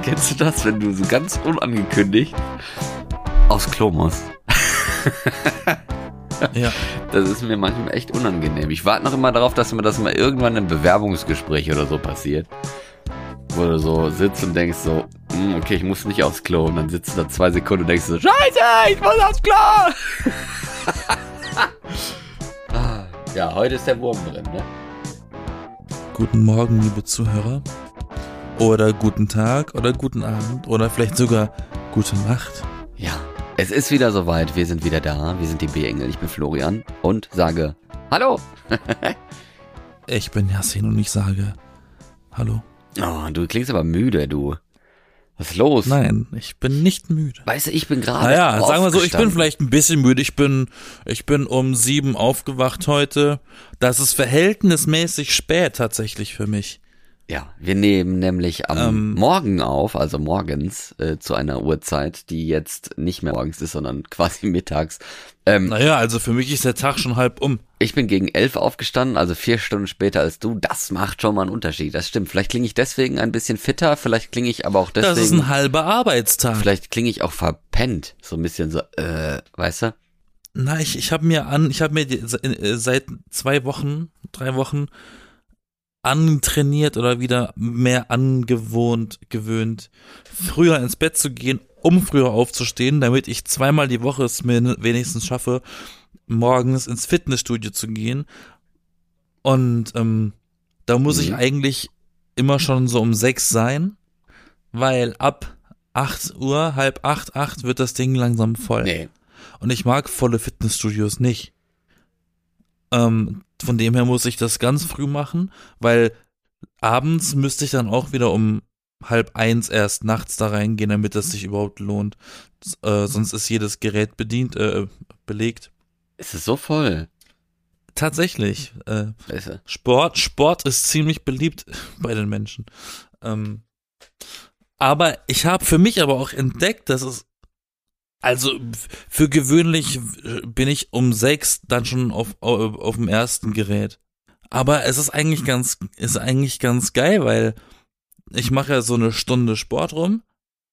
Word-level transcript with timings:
Kennst 0.02 0.30
du 0.30 0.44
das, 0.44 0.64
wenn 0.64 0.80
du 0.80 0.92
so 0.92 1.04
ganz 1.06 1.38
unangekündigt 1.44 2.34
aufs 3.48 3.70
Klo 3.70 3.90
musst? 3.90 4.22
Ja. 6.54 6.72
Das 7.12 7.28
ist 7.28 7.42
mir 7.42 7.58
manchmal 7.58 7.94
echt 7.94 8.12
unangenehm. 8.12 8.70
Ich 8.70 8.86
warte 8.86 9.04
noch 9.04 9.12
immer 9.12 9.30
darauf, 9.30 9.52
dass 9.52 9.74
mir 9.74 9.82
das 9.82 9.98
mal 9.98 10.12
irgendwann 10.12 10.56
im 10.56 10.68
Bewerbungsgespräch 10.68 11.70
oder 11.70 11.84
so 11.84 11.98
passiert. 11.98 12.46
Wo 13.50 13.64
du 13.64 13.78
so 13.78 14.08
sitzt 14.08 14.42
und 14.44 14.54
denkst 14.54 14.78
so, 14.78 15.04
hm, 15.32 15.56
okay, 15.56 15.74
ich 15.74 15.82
muss 15.82 16.06
nicht 16.06 16.22
aufs 16.22 16.42
Klo. 16.42 16.64
Und 16.64 16.76
dann 16.76 16.88
sitzt 16.88 17.14
du 17.14 17.22
da 17.22 17.28
zwei 17.28 17.50
Sekunden 17.50 17.82
und 17.84 17.88
denkst 17.88 18.04
so, 18.04 18.18
Scheiße, 18.18 18.90
ich 18.90 19.00
muss 19.02 19.18
aufs 19.20 19.42
Klo! 19.42 19.54
Ah, 22.72 23.04
ja, 23.34 23.54
heute 23.54 23.74
ist 23.74 23.86
der 23.86 24.00
Wurm 24.00 24.16
drin, 24.32 24.44
ne? 24.44 24.62
Guten 26.14 26.44
Morgen, 26.44 26.80
liebe 26.80 27.04
Zuhörer. 27.04 27.62
Oder 28.60 28.92
guten 28.92 29.26
Tag 29.26 29.74
oder 29.74 29.94
guten 29.94 30.22
Abend 30.22 30.68
oder 30.68 30.90
vielleicht 30.90 31.16
sogar 31.16 31.50
gute 31.94 32.14
Nacht. 32.28 32.62
Ja, 32.94 33.18
es 33.56 33.70
ist 33.70 33.90
wieder 33.90 34.12
soweit. 34.12 34.54
Wir 34.54 34.66
sind 34.66 34.84
wieder 34.84 35.00
da. 35.00 35.34
Wir 35.40 35.48
sind 35.48 35.62
die 35.62 35.66
B-Engel. 35.66 36.10
Ich 36.10 36.18
bin 36.18 36.28
Florian 36.28 36.84
und 37.00 37.30
sage 37.32 37.74
Hallo. 38.10 38.38
Ich 40.06 40.30
bin 40.30 40.50
Yassin 40.50 40.84
und 40.84 40.98
ich 40.98 41.10
sage 41.10 41.54
Hallo. 42.32 42.62
Oh, 43.00 43.30
du 43.32 43.46
klingst 43.46 43.70
aber 43.70 43.82
müde, 43.82 44.28
du. 44.28 44.56
Was 45.38 45.52
ist 45.52 45.56
los? 45.56 45.86
Nein, 45.86 46.26
ich 46.36 46.58
bin 46.58 46.82
nicht 46.82 47.08
müde. 47.08 47.40
Weißt 47.46 47.68
du, 47.68 47.70
ich 47.70 47.88
bin 47.88 48.02
gerade. 48.02 48.26
Naja, 48.26 48.60
sagen 48.60 48.82
wir 48.82 48.90
so, 48.90 49.02
ich 49.02 49.12
bin 49.12 49.30
vielleicht 49.30 49.62
ein 49.62 49.70
bisschen 49.70 50.02
müde. 50.02 50.20
Ich 50.20 50.36
bin, 50.36 50.68
ich 51.06 51.24
bin 51.24 51.46
um 51.46 51.74
sieben 51.74 52.14
aufgewacht 52.14 52.86
heute. 52.88 53.40
Das 53.78 54.00
ist 54.00 54.12
verhältnismäßig 54.12 55.34
spät 55.34 55.76
tatsächlich 55.76 56.34
für 56.34 56.46
mich. 56.46 56.82
Ja, 57.30 57.54
wir 57.60 57.76
nehmen 57.76 58.18
nämlich 58.18 58.70
am 58.70 58.78
Ähm. 58.78 59.14
Morgen 59.14 59.60
auf, 59.60 59.94
also 59.94 60.18
morgens, 60.18 60.96
äh, 60.98 61.16
zu 61.20 61.36
einer 61.36 61.62
Uhrzeit, 61.62 62.28
die 62.28 62.48
jetzt 62.48 62.98
nicht 62.98 63.22
mehr 63.22 63.34
morgens 63.34 63.62
ist, 63.62 63.70
sondern 63.70 64.02
quasi 64.10 64.48
mittags. 64.48 64.98
Ähm, 65.46 65.66
Naja, 65.68 65.96
also 65.96 66.18
für 66.18 66.32
mich 66.32 66.52
ist 66.52 66.64
der 66.64 66.74
Tag 66.74 66.98
schon 66.98 67.14
halb 67.14 67.40
um. 67.40 67.60
ich 67.78 67.94
bin 67.94 68.08
gegen 68.08 68.26
elf 68.26 68.56
aufgestanden, 68.56 69.16
also 69.16 69.36
vier 69.36 69.58
Stunden 69.58 69.86
später 69.86 70.22
als 70.22 70.40
du. 70.40 70.56
Das 70.56 70.90
macht 70.90 71.22
schon 71.22 71.36
mal 71.36 71.42
einen 71.42 71.52
Unterschied. 71.52 71.94
Das 71.94 72.08
stimmt. 72.08 72.28
Vielleicht 72.28 72.50
klinge 72.50 72.66
ich 72.66 72.74
deswegen 72.74 73.20
ein 73.20 73.30
bisschen 73.30 73.58
fitter, 73.58 73.96
vielleicht 73.96 74.32
klinge 74.32 74.48
ich 74.48 74.66
aber 74.66 74.80
auch 74.80 74.90
deswegen. 74.90 75.14
Das 75.14 75.24
ist 75.24 75.30
ein 75.30 75.46
halber 75.46 75.84
Arbeitstag. 75.84 76.56
vielleicht 76.56 76.90
klinge 76.90 77.10
ich 77.10 77.22
auch 77.22 77.32
verpennt. 77.32 78.16
So 78.20 78.34
ein 78.34 78.42
bisschen 78.42 78.72
so, 78.72 78.80
äh, 78.96 79.40
weißt 79.56 79.82
du? 79.82 79.94
Na, 80.54 80.80
ich, 80.80 80.98
ich 80.98 81.12
habe 81.12 81.24
mir 81.24 81.46
an, 81.46 81.70
ich 81.70 81.80
habe 81.80 81.94
mir 81.94 82.06
die, 82.06 82.16
äh, 82.18 82.74
seit 82.76 83.04
zwei 83.30 83.64
Wochen, 83.64 84.10
drei 84.32 84.56
Wochen 84.56 84.88
antrainiert 86.02 86.96
oder 86.96 87.20
wieder 87.20 87.52
mehr 87.56 88.10
angewohnt, 88.10 89.18
gewöhnt, 89.28 89.90
früher 90.24 90.78
ins 90.78 90.96
Bett 90.96 91.16
zu 91.16 91.30
gehen, 91.30 91.60
um 91.82 92.02
früher 92.02 92.30
aufzustehen, 92.30 93.00
damit 93.00 93.28
ich 93.28 93.44
zweimal 93.44 93.88
die 93.88 94.02
Woche 94.02 94.24
es 94.24 94.44
mir 94.44 94.76
wenigstens 94.80 95.26
schaffe, 95.26 95.62
morgens 96.26 96.86
ins 96.86 97.06
Fitnessstudio 97.06 97.70
zu 97.70 97.88
gehen. 97.88 98.24
Und 99.42 99.92
ähm, 99.94 100.32
da 100.86 100.98
muss 100.98 101.18
ich 101.18 101.30
Mhm. 101.30 101.36
eigentlich 101.36 101.90
immer 102.36 102.58
schon 102.58 102.88
so 102.88 103.00
um 103.00 103.14
sechs 103.14 103.48
sein, 103.48 103.96
weil 104.72 105.14
ab 105.18 105.56
8 105.92 106.36
Uhr, 106.36 106.76
halb 106.76 107.00
acht, 107.04 107.34
acht 107.36 107.64
wird 107.64 107.80
das 107.80 107.94
Ding 107.94 108.14
langsam 108.14 108.54
voll. 108.54 108.84
Nee. 108.84 109.08
Und 109.58 109.70
ich 109.70 109.84
mag 109.84 110.08
volle 110.08 110.38
Fitnessstudios 110.38 111.20
nicht. 111.20 111.52
Ähm, 112.92 113.42
von 113.62 113.78
dem 113.78 113.94
her 113.94 114.04
muss 114.04 114.24
ich 114.24 114.36
das 114.36 114.58
ganz 114.58 114.84
früh 114.84 115.06
machen, 115.06 115.52
weil 115.78 116.12
abends 116.80 117.34
müsste 117.34 117.64
ich 117.64 117.70
dann 117.70 117.88
auch 117.88 118.12
wieder 118.12 118.32
um 118.32 118.62
halb 119.04 119.34
eins 119.34 119.68
erst 119.68 120.04
nachts 120.04 120.36
da 120.36 120.48
reingehen, 120.48 120.90
damit 120.90 121.14
das 121.14 121.30
sich 121.30 121.44
überhaupt 121.44 121.80
lohnt. 121.80 122.16
Äh, 122.82 123.06
sonst 123.06 123.32
ist 123.32 123.48
jedes 123.48 123.80
Gerät 123.80 124.16
bedient, 124.16 124.56
äh, 124.56 124.86
belegt. 125.26 125.70
Es 126.16 126.34
ist 126.34 126.44
so 126.44 126.56
voll. 126.56 127.08
Tatsächlich. 127.94 128.72
Äh? 128.86 129.06
Sport, 129.64 130.18
Sport 130.18 130.64
ist 130.66 130.88
ziemlich 130.88 131.24
beliebt 131.24 131.64
bei 131.98 132.14
den 132.14 132.28
Menschen. 132.28 132.66
Ähm, 133.22 133.62
aber 134.78 135.18
ich 135.26 135.46
habe 135.46 135.64
für 135.64 135.78
mich 135.78 136.02
aber 136.02 136.14
auch 136.14 136.32
entdeckt, 136.32 136.88
dass 136.88 137.02
es 137.02 137.26
also 138.20 138.58
für 139.08 139.28
gewöhnlich 139.28 140.00
bin 140.46 140.68
ich 140.68 140.92
um 140.92 141.12
sechs 141.12 141.62
dann 141.66 141.84
schon 141.84 142.10
auf, 142.10 142.36
auf, 142.40 142.76
auf 142.76 142.96
dem 142.96 143.08
ersten 143.08 143.52
Gerät. 143.52 143.98
Aber 144.50 144.84
es 144.84 144.98
ist 144.98 145.10
eigentlich 145.10 145.44
ganz, 145.44 145.78
ist 145.96 146.18
eigentlich 146.18 146.58
ganz 146.58 146.92
geil, 146.92 147.24
weil 147.24 147.54
ich 148.32 148.50
mache 148.50 148.72
ja 148.72 148.82
so 148.82 148.94
eine 148.94 149.12
Stunde 149.12 149.56
Sport 149.56 149.92
rum 149.92 150.22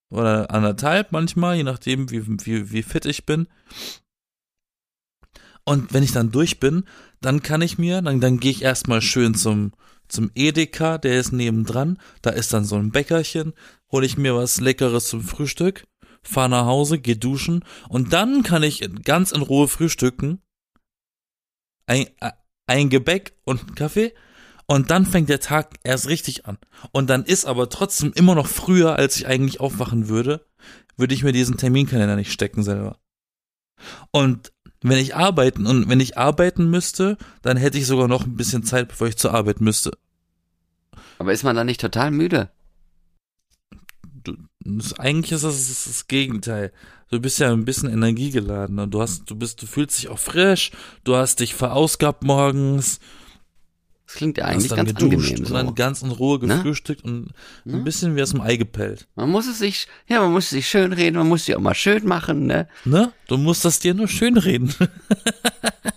oder 0.10 0.52
anderthalb 0.52 1.12
manchmal, 1.12 1.56
je 1.56 1.64
nachdem 1.64 2.10
wie, 2.12 2.26
wie, 2.46 2.72
wie 2.72 2.84
fit 2.84 3.06
ich 3.06 3.26
bin. 3.26 3.48
Und 5.64 5.94
wenn 5.94 6.04
ich 6.04 6.12
dann 6.12 6.32
durch 6.32 6.60
bin, 6.60 6.86
dann 7.22 7.44
kann 7.44 7.62
ich 7.62 7.78
mir, 7.78 8.02
dann, 8.02 8.22
dann 8.22 8.40
gehe 8.40 8.52
ich 8.52 8.62
erstmal 8.62 9.02
schön 9.02 9.36
zum, 9.36 9.74
zum 10.08 10.32
Edeka, 10.34 10.98
der 10.98 11.20
ist 11.20 11.34
nebendran, 11.34 12.00
da 12.22 12.30
ist 12.30 12.54
dann 12.54 12.64
so 12.64 12.78
ein 12.78 12.92
Bäckerchen, 12.92 13.54
hole 13.92 14.06
ich 14.06 14.18
mir 14.18 14.36
was 14.36 14.62
Leckeres 14.62 15.08
zum 15.08 15.22
Frühstück, 15.22 15.86
fahr 16.24 16.48
nach 16.48 16.66
Hause, 16.66 17.00
geh 17.00 17.16
duschen 17.16 17.64
und 17.90 18.14
dann 18.14 18.44
kann 18.44 18.64
ich 18.64 18.88
ganz 19.04 19.32
in 19.32 19.42
Ruhe 19.42 19.68
frühstücken. 19.68 20.42
Ein, 21.86 22.08
äh, 22.20 22.32
ein 22.66 22.90
Gebäck 22.90 23.34
und 23.46 23.62
einen 23.62 23.76
Kaffee 23.76 24.14
und 24.68 24.92
dann 24.92 25.06
fängt 25.06 25.30
der 25.30 25.40
Tag 25.40 25.76
erst 25.84 26.08
richtig 26.08 26.46
an. 26.46 26.58
Und 26.92 27.10
dann 27.10 27.24
ist 27.24 27.46
aber 27.46 27.70
trotzdem 27.70 28.12
immer 28.14 28.36
noch 28.36 28.48
früher, 28.48 28.98
als 28.98 29.16
ich 29.16 29.26
eigentlich 29.26 29.62
aufwachen 29.62 30.10
würde, 30.10 30.46
würde 30.98 31.14
ich 31.14 31.24
mir 31.24 31.32
diesen 31.32 31.58
Terminkalender 31.58 32.18
nicht 32.18 32.34
stecken 32.34 32.64
selber. 32.64 33.00
Und 34.12 34.52
wenn 34.82 34.98
ich 34.98 35.16
arbeiten 35.16 35.66
und 35.66 35.90
wenn 35.90 36.00
ich 36.00 36.18
arbeiten 36.18 36.70
müsste, 36.70 37.18
dann 37.42 37.58
hätte 37.58 37.78
ich 37.78 37.88
sogar 37.88 38.08
noch 38.08 38.26
ein 38.26 38.36
bisschen 38.36 38.64
Zeit, 38.64 38.90
bevor 38.90 39.08
ich 39.08 39.18
zur 39.18 39.34
Arbeit 39.34 39.62
müsste. 39.62 39.98
Aber 41.20 41.32
ist 41.32 41.44
man 41.44 41.56
da 41.56 41.64
nicht 41.64 41.82
total 41.82 42.12
müde? 42.12 42.50
Das, 44.68 45.00
eigentlich 45.00 45.32
ist 45.32 45.44
das, 45.44 45.68
das, 45.68 45.86
das 45.86 46.08
Gegenteil. 46.08 46.72
Du 47.10 47.20
bist 47.22 47.40
ja 47.40 47.52
ein 47.54 47.64
bisschen 47.66 47.90
energiegeladen 47.90 48.80
und 48.80 48.92
du 48.94 49.02
hast, 49.02 49.30
du 49.30 49.36
bist, 49.36 49.62
du 49.62 49.66
fühlst 49.66 49.98
dich 49.98 50.10
auch 50.10 50.20
frisch, 50.20 50.72
du 51.06 51.16
hast 51.16 51.40
dich 51.40 51.56
verausgabt 51.56 52.24
morgens, 52.24 53.00
Das 54.06 54.16
klingt 54.16 54.38
ja 54.38 54.44
eigentlich 54.46 54.76
ganz 54.76 54.90
geduscht 54.94 55.04
angenehm 55.14 55.40
und 55.40 55.46
so. 55.48 55.54
dann 55.54 55.76
ganz 55.76 56.02
in 56.02 56.12
Ruhe 56.12 56.40
Ne? 56.46 56.56
gefrühstückt 56.58 57.06
und 57.06 57.28
Ne? 57.64 57.78
ein 57.78 57.84
bisschen 57.86 58.16
wie 58.18 58.22
aus 58.22 58.32
dem 58.32 58.42
Ei 58.42 58.58
gepellt. 58.58 59.08
Man 59.16 59.30
muss 59.30 59.48
es 59.48 59.60
sich, 59.60 59.88
ja, 60.08 60.20
man 60.22 60.34
muss 60.34 60.46
es 60.46 60.50
sich 60.50 60.68
schön 60.68 60.92
reden, 60.92 61.16
man 61.18 61.30
muss 61.30 61.46
sich 61.46 61.56
auch 61.56 61.62
mal 61.62 61.74
schön 61.76 62.06
machen, 62.06 62.46
ne? 62.46 62.68
Ne? 62.84 63.14
Du 63.28 63.38
musst 63.38 63.64
das 63.64 63.80
dir 63.80 63.94
nur 63.94 64.08
schön 64.10 64.38
reden. 64.38 64.74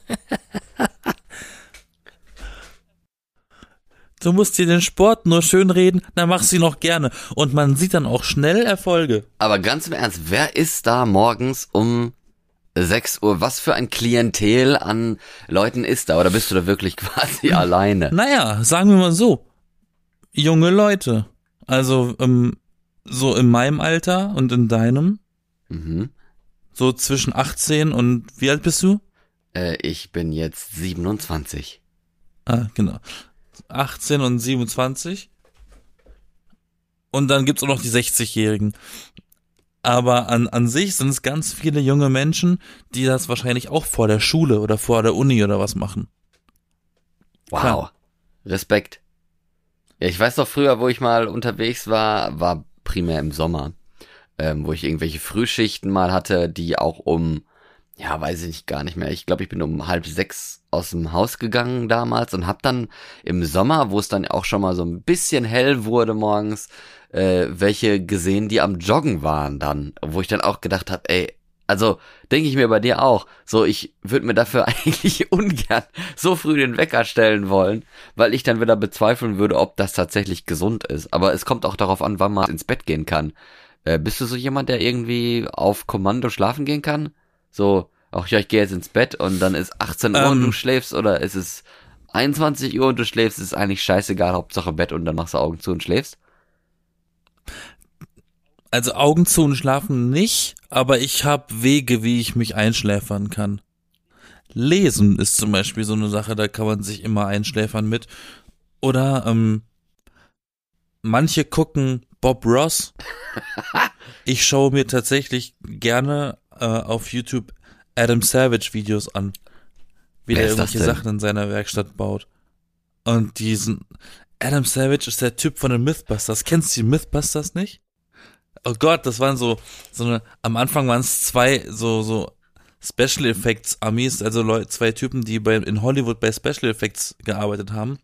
Du 4.20 4.32
musst 4.34 4.58
dir 4.58 4.66
den 4.66 4.82
Sport 4.82 5.24
nur 5.24 5.40
schön 5.42 5.70
reden, 5.70 6.02
dann 6.14 6.28
machst 6.28 6.52
du 6.52 6.56
ihn 6.56 6.62
auch 6.62 6.78
gerne. 6.78 7.10
Und 7.34 7.54
man 7.54 7.74
sieht 7.74 7.94
dann 7.94 8.04
auch 8.04 8.22
schnell 8.22 8.62
Erfolge. 8.64 9.24
Aber 9.38 9.58
ganz 9.58 9.86
im 9.86 9.94
Ernst, 9.94 10.20
wer 10.26 10.56
ist 10.56 10.86
da 10.86 11.06
morgens 11.06 11.68
um 11.72 12.12
6 12.74 13.22
Uhr? 13.22 13.40
Was 13.40 13.60
für 13.60 13.74
ein 13.74 13.88
Klientel 13.88 14.76
an 14.76 15.18
Leuten 15.48 15.84
ist 15.84 16.10
da? 16.10 16.20
Oder 16.20 16.30
bist 16.30 16.50
du 16.50 16.54
da 16.54 16.66
wirklich 16.66 16.96
quasi 16.98 17.52
alleine? 17.52 18.10
Naja, 18.12 18.62
sagen 18.62 18.90
wir 18.90 18.98
mal 18.98 19.12
so. 19.12 19.46
Junge 20.32 20.70
Leute. 20.70 21.26
Also 21.66 22.14
ähm, 22.20 22.56
so 23.04 23.34
in 23.34 23.48
meinem 23.48 23.80
Alter 23.80 24.34
und 24.36 24.52
in 24.52 24.68
deinem. 24.68 25.18
Mhm. 25.68 26.10
So 26.72 26.92
zwischen 26.92 27.34
18 27.34 27.92
und 27.92 28.26
wie 28.36 28.50
alt 28.50 28.62
bist 28.62 28.82
du? 28.82 29.00
Äh, 29.54 29.76
ich 29.82 30.12
bin 30.12 30.30
jetzt 30.32 30.74
27. 30.76 31.80
Ah, 32.44 32.66
genau. 32.74 32.98
18 33.68 34.20
und 34.20 34.38
27. 34.38 35.30
Und 37.10 37.28
dann 37.28 37.44
gibt's 37.44 37.62
auch 37.62 37.68
noch 37.68 37.82
die 37.82 37.90
60-Jährigen. 37.90 38.74
Aber 39.82 40.28
an, 40.28 40.48
an 40.48 40.68
sich 40.68 40.94
sind 40.96 41.08
es 41.08 41.22
ganz 41.22 41.52
viele 41.52 41.80
junge 41.80 42.10
Menschen, 42.10 42.60
die 42.94 43.06
das 43.06 43.28
wahrscheinlich 43.28 43.68
auch 43.68 43.86
vor 43.86 44.08
der 44.08 44.20
Schule 44.20 44.60
oder 44.60 44.76
vor 44.76 45.02
der 45.02 45.14
Uni 45.14 45.42
oder 45.42 45.58
was 45.58 45.74
machen. 45.74 46.08
Wow. 47.50 47.60
Klar. 47.60 47.92
Respekt. 48.44 49.00
Ja, 49.98 50.08
ich 50.08 50.18
weiß 50.18 50.36
doch 50.36 50.48
früher, 50.48 50.80
wo 50.80 50.88
ich 50.88 51.00
mal 51.00 51.28
unterwegs 51.28 51.86
war, 51.88 52.38
war 52.40 52.64
primär 52.84 53.20
im 53.20 53.32
Sommer, 53.32 53.72
ähm, 54.38 54.66
wo 54.66 54.72
ich 54.72 54.84
irgendwelche 54.84 55.18
Frühschichten 55.18 55.90
mal 55.90 56.12
hatte, 56.12 56.48
die 56.48 56.78
auch 56.78 56.98
um, 56.98 57.42
ja, 58.00 58.20
weiß 58.20 58.44
ich 58.44 58.66
gar 58.66 58.84
nicht 58.84 58.96
mehr. 58.96 59.10
Ich 59.10 59.26
glaube, 59.26 59.42
ich 59.42 59.48
bin 59.48 59.62
um 59.62 59.86
halb 59.86 60.06
sechs 60.06 60.62
aus 60.70 60.90
dem 60.90 61.12
Haus 61.12 61.38
gegangen 61.38 61.88
damals 61.88 62.32
und 62.34 62.46
hab 62.46 62.62
dann 62.62 62.88
im 63.24 63.44
Sommer, 63.44 63.90
wo 63.90 63.98
es 63.98 64.08
dann 64.08 64.26
auch 64.26 64.44
schon 64.44 64.62
mal 64.62 64.74
so 64.74 64.84
ein 64.84 65.02
bisschen 65.02 65.44
hell 65.44 65.84
wurde 65.84 66.14
morgens, 66.14 66.68
äh, 67.10 67.46
welche 67.50 68.04
gesehen, 68.04 68.48
die 68.48 68.60
am 68.60 68.78
Joggen 68.78 69.22
waren 69.22 69.58
dann, 69.58 69.92
wo 70.02 70.20
ich 70.20 70.28
dann 70.28 70.40
auch 70.40 70.60
gedacht 70.60 70.90
habe, 70.90 71.02
ey, 71.08 71.34
Also 71.66 71.98
denke 72.32 72.48
ich 72.48 72.56
mir 72.56 72.68
bei 72.68 72.80
dir 72.80 73.02
auch. 73.02 73.26
So, 73.44 73.64
ich 73.64 73.94
würde 74.02 74.26
mir 74.26 74.34
dafür 74.34 74.66
eigentlich 74.68 75.30
ungern 75.32 75.84
so 76.16 76.36
früh 76.36 76.56
den 76.56 76.76
Wecker 76.78 77.04
stellen 77.04 77.48
wollen, 77.48 77.84
weil 78.16 78.34
ich 78.34 78.42
dann 78.42 78.60
wieder 78.60 78.76
bezweifeln 78.76 79.38
würde, 79.38 79.58
ob 79.58 79.76
das 79.76 79.92
tatsächlich 79.92 80.46
gesund 80.46 80.84
ist. 80.86 81.12
Aber 81.12 81.32
es 81.34 81.44
kommt 81.44 81.66
auch 81.66 81.76
darauf 81.76 82.02
an, 82.02 82.18
wann 82.18 82.32
man 82.32 82.50
ins 82.50 82.64
Bett 82.64 82.86
gehen 82.86 83.06
kann. 83.06 83.32
Äh, 83.84 83.98
bist 83.98 84.20
du 84.20 84.26
so 84.26 84.36
jemand, 84.36 84.68
der 84.68 84.80
irgendwie 84.80 85.46
auf 85.52 85.86
Kommando 85.86 86.28
schlafen 86.30 86.64
gehen 86.64 86.82
kann? 86.82 87.10
So, 87.50 87.90
ach 88.12 88.28
ja, 88.28 88.38
ich 88.38 88.48
gehe 88.48 88.60
jetzt 88.60 88.72
ins 88.72 88.88
Bett 88.88 89.14
und 89.14 89.40
dann 89.40 89.54
ist 89.54 89.80
18 89.80 90.14
Uhr 90.14 90.30
und 90.30 90.40
du 90.40 90.46
Ähm. 90.46 90.52
schläfst 90.52 90.92
oder 90.94 91.20
ist 91.20 91.34
es 91.34 91.64
21 92.12 92.78
Uhr 92.78 92.88
und 92.88 92.98
du 92.98 93.04
schläfst, 93.04 93.38
ist 93.38 93.54
eigentlich 93.54 93.82
scheißegal, 93.82 94.32
Hauptsache 94.32 94.72
Bett 94.72 94.92
und 94.92 95.04
dann 95.04 95.14
machst 95.16 95.34
du 95.34 95.38
Augen 95.38 95.60
zu 95.60 95.70
und 95.72 95.82
schläfst? 95.82 96.18
Also 98.70 98.94
Augen 98.94 99.26
zu 99.26 99.42
und 99.42 99.56
schlafen 99.56 100.10
nicht, 100.10 100.54
aber 100.68 101.00
ich 101.00 101.24
habe 101.24 101.62
Wege, 101.62 102.02
wie 102.04 102.20
ich 102.20 102.36
mich 102.36 102.54
einschläfern 102.54 103.28
kann. 103.30 103.60
Lesen 104.52 105.18
ist 105.18 105.36
zum 105.36 105.52
Beispiel 105.52 105.84
so 105.84 105.92
eine 105.94 106.08
Sache, 106.08 106.36
da 106.36 106.46
kann 106.48 106.66
man 106.66 106.82
sich 106.82 107.02
immer 107.02 107.26
einschläfern 107.26 107.88
mit. 107.88 108.06
Oder 108.80 109.24
ähm, 109.26 109.62
manche 111.02 111.44
gucken 111.44 112.06
Bob 112.20 112.44
Ross. 112.46 112.94
Ich 114.24 114.44
schaue 114.46 114.70
mir 114.72 114.86
tatsächlich 114.86 115.54
gerne 115.62 116.38
äh, 116.60 116.64
auf 116.64 117.12
YouTube 117.12 117.52
Adam 117.94 118.22
Savage 118.22 118.70
Videos 118.72 119.14
an, 119.14 119.32
wie 120.26 120.34
Wer 120.36 120.42
der 120.42 120.50
irgendwelche? 120.50 120.78
Sachen 120.84 121.08
in 121.08 121.18
seiner 121.20 121.48
Werkstatt 121.48 121.96
baut. 121.96 122.28
Und 123.04 123.38
diesen 123.38 123.80
Adam 124.38 124.64
Savage 124.64 125.08
ist 125.08 125.20
der 125.20 125.36
Typ 125.36 125.58
von 125.58 125.70
den 125.70 125.82
Mythbusters. 125.84 126.44
Kennst 126.44 126.76
du 126.76 126.82
die 126.82 126.86
Mythbusters 126.88 127.54
nicht? 127.54 127.80
Oh 128.64 128.74
Gott, 128.78 129.06
das 129.06 129.20
waren 129.20 129.36
so, 129.36 129.58
so 129.90 130.04
eine, 130.04 130.22
am 130.42 130.56
Anfang 130.56 130.86
waren 130.86 131.00
es 131.00 131.22
zwei 131.22 131.64
so, 131.68 132.02
so 132.02 132.30
Special 132.82 133.26
Effects 133.26 133.78
Amis, 133.80 134.22
also 134.22 134.42
Leute, 134.42 134.68
zwei 134.68 134.92
Typen, 134.92 135.22
die 135.22 135.38
bei, 135.40 135.56
in 135.56 135.82
Hollywood 135.82 136.20
bei 136.20 136.30
Special 136.32 136.70
Effects 136.70 137.14
gearbeitet 137.24 137.72
haben. 137.72 137.98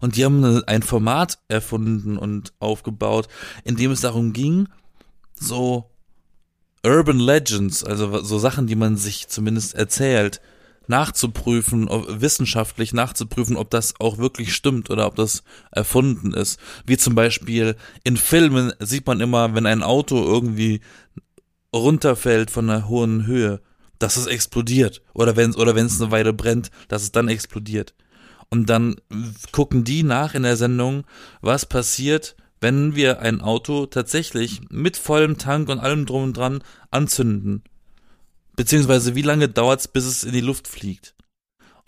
Und 0.00 0.16
die 0.16 0.24
haben 0.24 0.42
eine- 0.44 0.62
ein 0.66 0.82
Format 0.82 1.38
erfunden 1.48 2.16
und 2.18 2.52
aufgebaut, 2.58 3.28
in 3.64 3.76
dem 3.76 3.90
es 3.90 4.00
darum 4.00 4.32
ging, 4.32 4.68
so 5.34 5.90
Urban 6.84 7.18
Legends, 7.18 7.84
also 7.84 8.22
so 8.22 8.38
Sachen, 8.38 8.66
die 8.66 8.76
man 8.76 8.96
sich 8.96 9.28
zumindest 9.28 9.74
erzählt, 9.74 10.40
nachzuprüfen, 10.86 11.88
wissenschaftlich 11.88 12.92
nachzuprüfen, 12.94 13.56
ob 13.56 13.70
das 13.70 13.94
auch 14.00 14.18
wirklich 14.18 14.54
stimmt 14.54 14.90
oder 14.90 15.06
ob 15.06 15.16
das 15.16 15.42
erfunden 15.70 16.32
ist. 16.32 16.58
Wie 16.86 16.96
zum 16.96 17.14
Beispiel 17.14 17.76
in 18.04 18.16
Filmen 18.16 18.72
sieht 18.80 19.06
man 19.06 19.20
immer, 19.20 19.54
wenn 19.54 19.66
ein 19.66 19.82
Auto 19.82 20.16
irgendwie 20.24 20.80
runterfällt 21.74 22.50
von 22.50 22.70
einer 22.70 22.88
hohen 22.88 23.26
Höhe, 23.26 23.60
dass 23.98 24.16
es 24.16 24.26
explodiert. 24.26 25.02
Oder 25.12 25.36
wenn 25.36 25.54
oder 25.54 25.74
wenn 25.74 25.86
es 25.86 26.00
eine 26.00 26.10
Weile 26.10 26.32
brennt, 26.32 26.70
dass 26.88 27.02
es 27.02 27.12
dann 27.12 27.28
explodiert. 27.28 27.94
Und 28.50 28.70
dann 28.70 28.96
gucken 29.52 29.84
die 29.84 30.02
nach 30.02 30.34
in 30.34 30.42
der 30.42 30.56
Sendung, 30.56 31.04
was 31.42 31.66
passiert, 31.66 32.34
wenn 32.60 32.94
wir 32.94 33.20
ein 33.20 33.40
Auto 33.40 33.86
tatsächlich 33.86 34.60
mit 34.70 34.96
vollem 34.96 35.38
Tank 35.38 35.68
und 35.68 35.78
allem 35.78 36.06
drum 36.06 36.24
und 36.24 36.36
dran 36.36 36.62
anzünden. 36.90 37.62
Beziehungsweise 38.56 39.14
wie 39.14 39.22
lange 39.22 39.48
dauert 39.48 39.80
es, 39.80 39.88
bis 39.88 40.04
es 40.04 40.24
in 40.24 40.32
die 40.32 40.40
Luft 40.40 40.66
fliegt. 40.66 41.14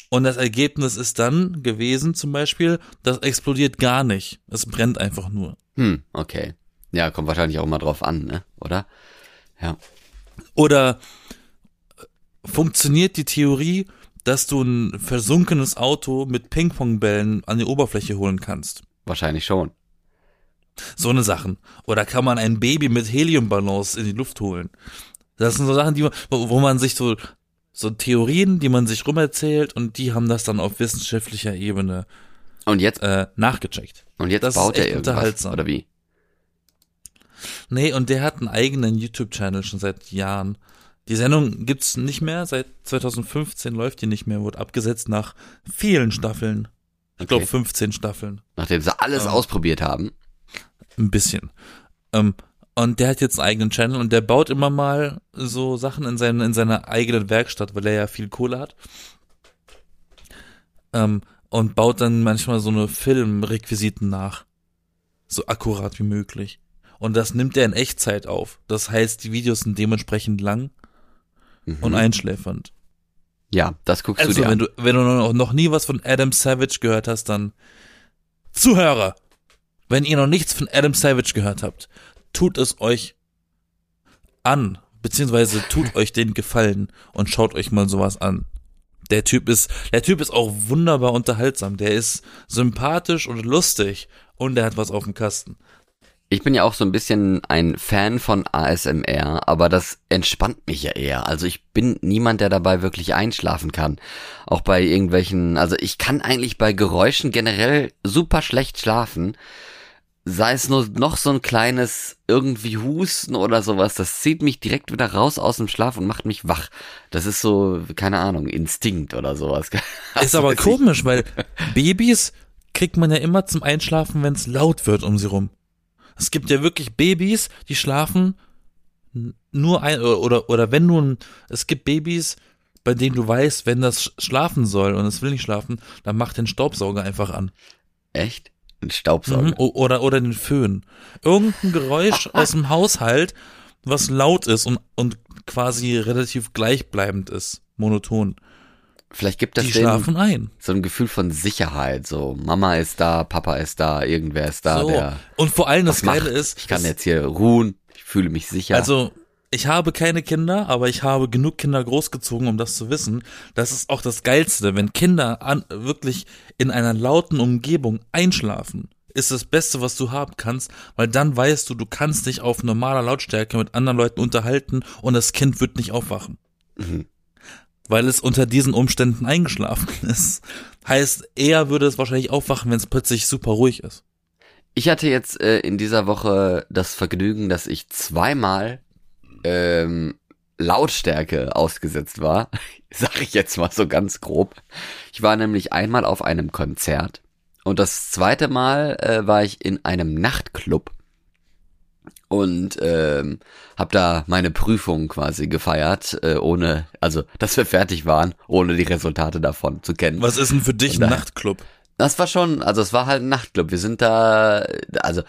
Und 0.09 0.25
das 0.25 0.37
Ergebnis 0.37 0.97
ist 0.97 1.19
dann 1.19 1.63
gewesen, 1.63 2.15
zum 2.15 2.33
Beispiel, 2.33 2.79
das 3.03 3.19
explodiert 3.19 3.79
gar 3.79 4.05
nicht. 4.05 4.41
Es 4.49 4.67
brennt 4.67 4.99
einfach 4.99 5.29
nur. 5.29 5.57
Hm, 5.77 6.03
okay. 6.13 6.55
Ja, 6.93 7.11
kommt 7.11 7.29
wahrscheinlich 7.29 7.61
auch 7.61 7.67
mal 7.67 7.79
drauf 7.79 8.03
an, 8.03 8.25
ne? 8.25 8.45
Oder? 8.61 8.87
Ja. 9.61 9.77
Oder 10.55 10.99
äh, 11.97 12.05
funktioniert 12.45 13.17
die 13.17 13.25
Theorie, 13.25 13.87
dass 14.25 14.49
du 14.49 14.63
ein 14.63 14.99
versunkenes 14.99 15.77
Auto 15.77 16.27
mit 16.27 16.51
Ping-Pong-Bällen 16.51 17.45
an 17.47 17.59
die 17.59 17.65
Oberfläche 17.65 18.19
holen 18.19 18.41
kannst? 18.41 18.83
Wahrscheinlich 19.07 19.45
schon. 19.45 19.71
So 20.97 21.11
eine 21.11 21.23
Sachen. 21.23 21.59
Oder 21.87 22.05
kann 22.07 22.25
man 22.25 22.39
ein 22.39 22.61
Baby 22.61 22.89
mit 22.89 23.11
Heliumballons 23.13 23.95
in 23.97 24.05
die 24.05 24.13
Luft 24.13 24.41
holen? 24.41 24.71
Das 25.37 25.55
sind 25.55 25.67
so 25.67 25.75
Sachen, 25.75 25.95
die 25.95 26.03
man, 26.03 26.13
wo, 26.31 26.49
wo 26.51 26.61
man 26.61 26.79
sich 26.79 26.95
so, 26.95 27.17
so 27.73 27.91
Theorien, 27.91 28.59
die 28.61 28.69
man 28.69 28.87
sich 28.87 29.07
rumerzählt 29.07 29.73
und 29.75 29.97
die 29.99 30.13
haben 30.13 30.29
das 30.29 30.45
dann 30.45 30.61
auf 30.61 30.81
wissenschaftlicher 30.81 31.55
Ebene 31.55 32.07
Und 32.67 32.81
jetzt, 32.81 33.03
äh, 33.03 33.27
nachgecheckt. 33.37 34.05
und 34.19 34.31
jetzt 34.31 34.43
das 34.43 34.55
baut 34.57 34.77
er 34.77 34.89
irgendwas, 34.89 35.09
unterhaltsam. 35.09 35.53
oder 35.55 35.67
wie? 35.67 35.87
Nee, 37.71 37.93
und 37.95 38.11
der 38.11 38.23
hat 38.23 38.37
einen 38.39 38.49
eigenen 38.49 38.99
YouTube-Channel 38.99 39.63
schon 39.63 39.79
seit 39.79 40.11
Jahren. 40.13 40.59
Die 41.09 41.17
Sendung 41.17 41.65
gibt's 41.65 41.97
nicht 41.97 42.21
mehr, 42.21 42.45
seit 42.47 42.67
2015 42.85 43.75
läuft 43.75 44.03
die 44.03 44.07
nicht 44.07 44.27
mehr, 44.27 44.43
wurde 44.43 44.59
abgesetzt 44.59 45.09
nach 45.09 45.35
vielen 45.73 46.13
Staffeln. 46.13 46.69
Ich 47.19 47.27
glaube 47.27 47.45
Okay. 47.45 47.51
15 47.51 47.93
Staffeln. 47.93 48.41
Nachdem 48.57 48.81
sie 48.83 48.99
alles 49.01 49.25
Ähm. 49.25 49.31
ausprobiert 49.31 49.81
haben. 49.81 50.11
Ein 51.01 51.11
bisschen. 51.11 51.51
Ähm, 52.13 52.35
und 52.75 53.01
der 53.01 53.09
hat 53.09 53.21
jetzt 53.21 53.39
einen 53.41 53.49
eigenen 53.49 53.71
Channel 53.71 53.99
und 54.01 54.13
der 54.13 54.21
baut 54.21 54.51
immer 54.51 54.71
mal 54.71 55.21
so 55.33 55.77
Sachen 55.77 56.05
in, 56.05 56.19
seine, 56.19 56.45
in 56.45 56.55
seiner 56.55 56.89
eigenen 56.89 57.29
Werkstatt, 57.31 57.75
weil 57.75 57.87
er 57.87 57.93
ja 57.95 58.07
viel 58.07 58.29
Kohle 58.29 58.59
hat. 58.59 58.77
Ähm, 60.93 61.23
und 61.49 61.75
baut 61.75 62.01
dann 62.01 62.23
manchmal 62.23 62.61
so 62.61 62.69
eine 62.71 62.87
Filmrequisiten 62.89 64.09
nach. 64.09 64.45
So 65.27 65.47
akkurat 65.47 65.99
wie 65.99 66.05
möglich. 66.05 66.61
Und 66.99 67.17
das 67.17 67.35
nimmt 67.35 67.57
er 67.57 67.65
in 67.65 67.73
Echtzeit 67.73 68.27
auf. 68.27 68.61
Das 68.69 68.91
heißt, 68.91 69.25
die 69.25 69.33
Videos 69.33 69.61
sind 69.61 69.79
dementsprechend 69.79 70.41
lang 70.41 70.71
Mhm. 71.67 71.77
und 71.83 71.95
einschläfernd. 71.95 72.73
ja, 73.53 73.75
das 73.85 74.03
guckst 74.03 74.25
Also, 74.25 74.35
du 74.35 74.41
dir 74.43 74.45
wenn 74.51 74.53
an. 74.53 74.59
du, 74.59 74.69
wenn 74.77 74.95
du 74.97 75.33
noch 75.33 75.53
nie 75.53 75.71
was 75.71 75.85
von 75.85 76.01
Adam 76.05 76.33
Savage 76.33 76.79
gehört 76.81 77.07
hast, 77.09 77.29
dann 77.29 77.53
Zuhörer, 78.53 79.15
wenn 79.91 80.05
ihr 80.05 80.17
noch 80.17 80.27
nichts 80.27 80.55
von 80.55 80.69
Adam 80.73 80.95
Savage 80.95 81.33
gehört 81.35 81.63
habt, 81.63 81.89
tut 82.33 82.57
es 82.57 82.81
euch 82.81 83.17
an, 84.43 84.79
beziehungsweise 85.03 85.63
tut 85.69 85.95
euch 85.97 86.13
den 86.13 86.33
Gefallen 86.33 86.91
und 87.13 87.29
schaut 87.29 87.55
euch 87.55 87.71
mal 87.73 87.89
sowas 87.89 88.21
an. 88.21 88.47
Der 89.11 89.25
Typ 89.25 89.49
ist, 89.49 89.71
der 89.93 90.03
Typ 90.03 90.21
ist 90.21 90.31
auch 90.31 90.53
wunderbar 90.69 91.13
unterhaltsam. 91.13 91.77
Der 91.77 91.91
ist 91.91 92.23
sympathisch 92.47 93.27
und 93.27 93.45
lustig 93.45 94.09
und 94.37 94.55
der 94.55 94.65
hat 94.65 94.77
was 94.77 94.93
auf 94.93 95.05
dem 95.05 95.15
Kasten. 95.15 95.57
Ich 96.33 96.45
bin 96.45 96.55
ja 96.55 96.63
auch 96.63 96.75
so 96.75 96.85
ein 96.85 96.93
bisschen 96.93 97.43
ein 97.49 97.77
Fan 97.77 98.21
von 98.21 98.47
ASMR, 98.47 99.49
aber 99.49 99.69
das 99.69 99.99
entspannt 100.11 100.65
mich 100.69 100.85
ja 100.85 100.93
eher. 100.93 101.27
Also 101.27 101.45
ich 101.45 101.65
bin 101.73 101.99
niemand, 102.03 102.41
der 102.41 102.49
dabei 102.49 102.83
wirklich 102.83 103.15
einschlafen 103.15 103.73
kann. 103.73 103.97
Auch 104.47 104.61
bei 104.61 104.81
irgendwelchen, 104.81 105.59
also 105.59 105.75
ich 105.81 105.99
kann 105.99 106.21
eigentlich 106.21 106.57
bei 106.57 106.73
Geräuschen 106.73 107.33
generell 107.33 107.93
super 108.05 108.43
schlecht 108.43 108.79
schlafen. 108.79 109.37
Sei 110.31 110.53
es 110.53 110.69
nur 110.69 110.87
noch 110.89 111.17
so 111.17 111.31
ein 111.31 111.43
kleines 111.43 112.17
irgendwie 112.29 112.77
Husten 112.77 113.35
oder 113.35 113.63
sowas, 113.63 113.95
das 113.95 114.21
zieht 114.21 114.43
mich 114.43 114.61
direkt 114.61 114.93
wieder 114.93 115.13
raus 115.13 115.39
aus 115.39 115.57
dem 115.57 115.69
Schlaf 115.69 115.97
und 115.97 116.07
macht 116.07 116.25
mich 116.27 116.47
wach. 116.47 116.69
Das 117.11 117.27
ist 117.27 117.41
so, 117.41 117.83
keine 117.97 118.19
Ahnung, 118.19 118.47
Instinkt 118.47 119.15
oder 119.15 119.35
sowas. 119.37 119.69
Ist 119.75 119.83
Also 120.15 120.39
aber 120.39 120.55
komisch, 120.57 121.05
weil 121.05 121.25
Babys 121.75 122.33
kriegt 122.75 122.97
man 122.97 123.11
ja 123.11 123.17
immer 123.17 123.47
zum 123.47 123.63
Einschlafen, 123.63 124.23
wenn 124.23 124.35
es 124.35 124.47
laut 124.47 124.87
wird 124.87 125.03
um 125.03 125.19
sie 125.19 125.27
rum. 125.27 125.51
Es 126.17 126.31
gibt 126.31 126.51
ja 126.51 126.63
wirklich 126.63 126.97
Babys, 126.97 127.49
die 127.69 127.75
schlafen 127.77 128.35
nur 129.53 129.83
ein 129.83 130.01
oder 130.01 130.49
oder 130.49 130.71
wenn 130.71 130.87
nun 130.87 131.19
es 131.49 131.67
gibt 131.67 131.85
Babys, 131.85 132.37
bei 132.85 132.95
denen 132.95 133.17
du 133.17 133.27
weißt, 133.27 133.67
wenn 133.67 133.81
das 133.81 134.03
sch- 134.05 134.13
schlafen 134.19 134.67
soll 134.67 134.95
und 134.95 135.05
es 135.07 135.21
will 135.23 135.33
nicht 135.33 135.43
schlafen, 135.43 135.81
dann 136.05 136.17
mach 136.17 136.33
den 136.33 136.47
Staubsauger 136.47 137.03
einfach 137.03 137.31
an. 137.31 137.51
Echt? 138.13 138.53
Ein 138.83 138.91
Staubsauger. 138.91 139.49
Mhm. 139.49 139.55
Oder 139.59 140.03
oder 140.03 140.21
den 140.21 140.33
Föhn. 140.33 140.85
Irgendein 141.23 141.73
Geräusch 141.73 142.29
aus 142.33 142.53
dem 142.53 142.69
Haushalt, 142.69 143.35
was 143.85 144.11
laut 144.11 144.47
ist 144.47 144.67
und 144.67 144.81
und 144.97 145.19
quasi 145.47 145.99
relativ 145.99 146.53
gleichbleibend 146.53 147.31
ist, 147.31 147.63
monoton. 147.77 148.37
Vielleicht 149.13 149.41
gibt 149.41 149.59
das 149.59 149.67
Die 149.67 149.73
schlafen 149.73 150.17
ein. 150.17 150.51
so 150.61 150.73
ein 150.73 150.83
Gefühl 150.83 151.09
von 151.09 151.33
Sicherheit. 151.33 152.07
So, 152.07 152.37
Mama 152.41 152.77
ist 152.77 153.01
da, 153.01 153.25
Papa 153.25 153.57
ist 153.57 153.81
da, 153.81 154.05
irgendwer 154.05 154.47
ist 154.47 154.65
da, 154.65 154.83
so. 154.83 154.89
der 154.89 155.17
Und 155.37 155.51
vor 155.51 155.69
allem 155.69 155.85
das 155.87 155.97
was 155.97 156.03
macht. 156.05 156.19
Geile 156.19 156.31
ist, 156.31 156.59
ich 156.59 156.69
kann 156.69 156.85
jetzt 156.85 157.03
hier 157.03 157.25
ruhen, 157.25 157.75
ich 157.95 158.05
fühle 158.05 158.31
mich 158.31 158.47
sicher. 158.47 158.77
Also, 158.77 159.11
ich 159.51 159.67
habe 159.67 159.91
keine 159.91 160.23
Kinder, 160.23 160.69
aber 160.69 160.89
ich 160.89 161.03
habe 161.03 161.29
genug 161.29 161.59
Kinder 161.59 161.83
großgezogen, 161.83 162.47
um 162.47 162.57
das 162.57 162.77
zu 162.77 162.89
wissen. 162.89 163.25
Das 163.55 163.73
ist 163.73 163.91
auch 163.91 164.01
das 164.01 164.23
Geilste, 164.23 164.77
wenn 164.77 164.93
Kinder 164.93 165.43
an, 165.43 165.65
wirklich 165.69 166.27
in 166.57 166.71
einer 166.71 166.95
lauten 166.95 167.41
Umgebung 167.41 167.99
einschlafen. 168.13 168.91
Ist 169.13 169.33
das 169.33 169.45
Beste, 169.45 169.81
was 169.81 169.97
du 169.97 170.13
haben 170.13 170.35
kannst, 170.37 170.71
weil 170.95 171.09
dann 171.09 171.37
weißt 171.37 171.69
du, 171.69 171.75
du 171.75 171.85
kannst 171.85 172.27
dich 172.27 172.41
auf 172.41 172.63
normaler 172.63 173.03
Lautstärke 173.03 173.59
mit 173.59 173.75
anderen 173.75 173.97
Leuten 173.97 174.21
unterhalten 174.21 174.85
und 175.03 175.15
das 175.15 175.33
Kind 175.33 175.61
wird 175.61 175.77
nicht 175.77 175.91
aufwachen. 175.91 176.39
Mhm. 176.77 177.07
Weil 177.89 178.07
es 178.07 178.21
unter 178.21 178.47
diesen 178.47 178.73
Umständen 178.73 179.27
eingeschlafen 179.27 179.89
ist. 180.09 180.45
Heißt, 180.87 181.29
er 181.35 181.69
würde 181.71 181.87
es 181.87 181.99
wahrscheinlich 181.99 182.31
aufwachen, 182.31 182.71
wenn 182.71 182.79
es 182.79 182.87
plötzlich 182.87 183.27
super 183.27 183.51
ruhig 183.51 183.83
ist. 183.83 184.05
Ich 184.75 184.89
hatte 184.89 185.09
jetzt 185.09 185.41
äh, 185.41 185.59
in 185.59 185.77
dieser 185.77 186.07
Woche 186.07 186.67
das 186.71 186.95
Vergnügen, 186.95 187.49
dass 187.49 187.67
ich 187.67 187.89
zweimal 187.89 188.81
ähm, 189.45 190.15
Lautstärke 190.59 191.57
ausgesetzt 191.57 192.21
war, 192.21 192.51
sag 192.93 193.21
ich 193.21 193.35
jetzt 193.35 193.57
mal 193.57 193.73
so 193.73 193.89
ganz 193.89 194.21
grob. 194.21 194.55
Ich 195.13 195.23
war 195.23 195.37
nämlich 195.37 195.73
einmal 195.73 196.05
auf 196.05 196.23
einem 196.23 196.53
Konzert 196.53 197.23
und 197.65 197.79
das 197.79 198.11
zweite 198.11 198.49
Mal 198.49 198.97
äh, 199.01 199.27
war 199.27 199.43
ich 199.45 199.65
in 199.65 199.85
einem 199.85 200.15
Nachtclub 200.15 200.91
und 202.29 202.79
ähm, 202.81 203.41
habe 203.77 203.93
da 203.93 204.25
meine 204.29 204.51
Prüfung 204.51 205.09
quasi 205.09 205.49
gefeiert, 205.49 206.19
äh, 206.23 206.37
ohne, 206.37 206.87
also 207.01 207.25
dass 207.39 207.57
wir 207.57 207.67
fertig 207.67 208.07
waren, 208.07 208.35
ohne 208.47 208.77
die 208.77 208.85
Resultate 208.85 209.41
davon 209.41 209.83
zu 209.83 209.95
kennen. 209.95 210.23
Was 210.23 210.37
ist 210.37 210.53
denn 210.53 210.61
für 210.61 210.75
dich 210.75 211.03
ein 211.03 211.11
Nachtclub? 211.11 211.59
Das 211.99 212.19
war 212.19 212.27
schon, 212.27 212.63
also 212.63 212.81
es 212.81 212.93
war 212.93 213.07
halt 213.07 213.23
ein 213.23 213.29
Nachtclub. 213.29 213.71
Wir 213.71 213.79
sind 213.79 214.01
da, 214.01 214.65
also 215.01 215.23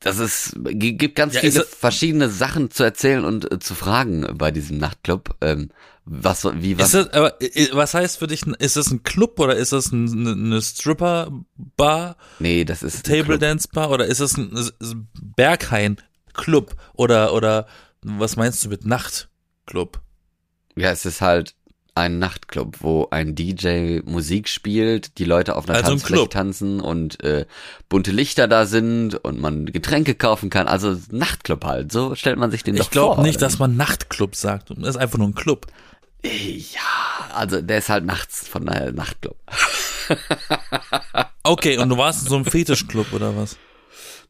das 0.00 0.18
ist, 0.18 0.54
gibt 0.64 1.14
ganz 1.14 1.34
ja, 1.34 1.40
viele 1.40 1.62
verschiedene 1.64 2.30
Sachen 2.30 2.70
zu 2.70 2.82
erzählen 2.82 3.24
und 3.24 3.52
äh, 3.52 3.58
zu 3.58 3.74
fragen 3.74 4.26
bei 4.36 4.50
diesem 4.50 4.78
Nachtclub. 4.78 5.36
Ähm, 5.42 5.70
was, 6.06 6.44
wie, 6.44 6.78
was? 6.78 6.94
Ist 6.94 6.94
das, 6.94 7.12
aber 7.12 7.36
was 7.72 7.92
heißt 7.92 8.18
für 8.18 8.26
dich, 8.26 8.46
ist 8.46 8.76
das 8.76 8.90
ein 8.90 9.02
Club 9.02 9.38
oder 9.38 9.56
ist 9.56 9.72
das 9.72 9.92
ein, 9.92 10.26
eine 10.26 10.62
Stripper-Bar? 10.62 12.16
Nee, 12.38 12.64
das 12.64 12.82
ist 12.82 13.04
Table 13.04 13.38
Dance 13.38 13.68
Bar 13.70 13.90
oder 13.90 14.06
ist 14.06 14.20
das 14.20 14.38
ein, 14.38 14.56
ein 14.56 15.08
Berghain 15.36 15.98
Club 16.32 16.74
oder 16.94 17.34
oder 17.34 17.66
was 18.00 18.36
meinst 18.36 18.64
du 18.64 18.70
mit 18.70 18.86
Nachtclub? 18.86 20.00
Ja, 20.76 20.90
es 20.90 21.04
ist 21.04 21.20
halt 21.20 21.54
ein 21.94 22.18
Nachtclub, 22.18 22.78
wo 22.80 23.08
ein 23.10 23.34
DJ 23.34 24.00
Musik 24.04 24.48
spielt, 24.48 25.18
die 25.18 25.24
Leute 25.24 25.56
auf 25.56 25.68
einer 25.68 25.78
also 25.78 25.90
Tanzfläche 25.90 26.28
tanzen 26.28 26.80
und 26.80 27.22
äh, 27.22 27.46
bunte 27.88 28.10
Lichter 28.10 28.48
da 28.48 28.66
sind 28.66 29.14
und 29.16 29.40
man 29.40 29.66
Getränke 29.66 30.14
kaufen 30.14 30.50
kann. 30.50 30.68
Also 30.68 30.96
Nachtclub 31.10 31.64
halt. 31.64 31.92
So 31.92 32.14
stellt 32.14 32.38
man 32.38 32.50
sich 32.50 32.62
den 32.62 32.74
ich 32.74 32.80
doch 32.80 32.92
vor. 32.92 33.02
Ich 33.02 33.14
glaube 33.14 33.22
nicht, 33.22 33.42
dass 33.42 33.58
man 33.58 33.76
Nachtclub 33.76 34.34
sagt. 34.34 34.70
Das 34.70 34.88
ist 34.88 34.96
einfach 34.96 35.18
nur 35.18 35.28
ein 35.28 35.34
Club. 35.34 35.66
Ja, 36.22 37.34
also 37.34 37.62
der 37.62 37.78
ist 37.78 37.88
halt 37.88 38.04
nachts 38.04 38.46
von 38.46 38.66
daher 38.66 38.92
Nachtclub. 38.92 39.36
okay, 41.42 41.78
und 41.78 41.88
du 41.88 41.96
warst 41.96 42.22
in 42.22 42.28
so 42.28 42.36
einem 42.36 42.44
Fetischclub 42.44 43.12
oder 43.12 43.36
was? 43.36 43.56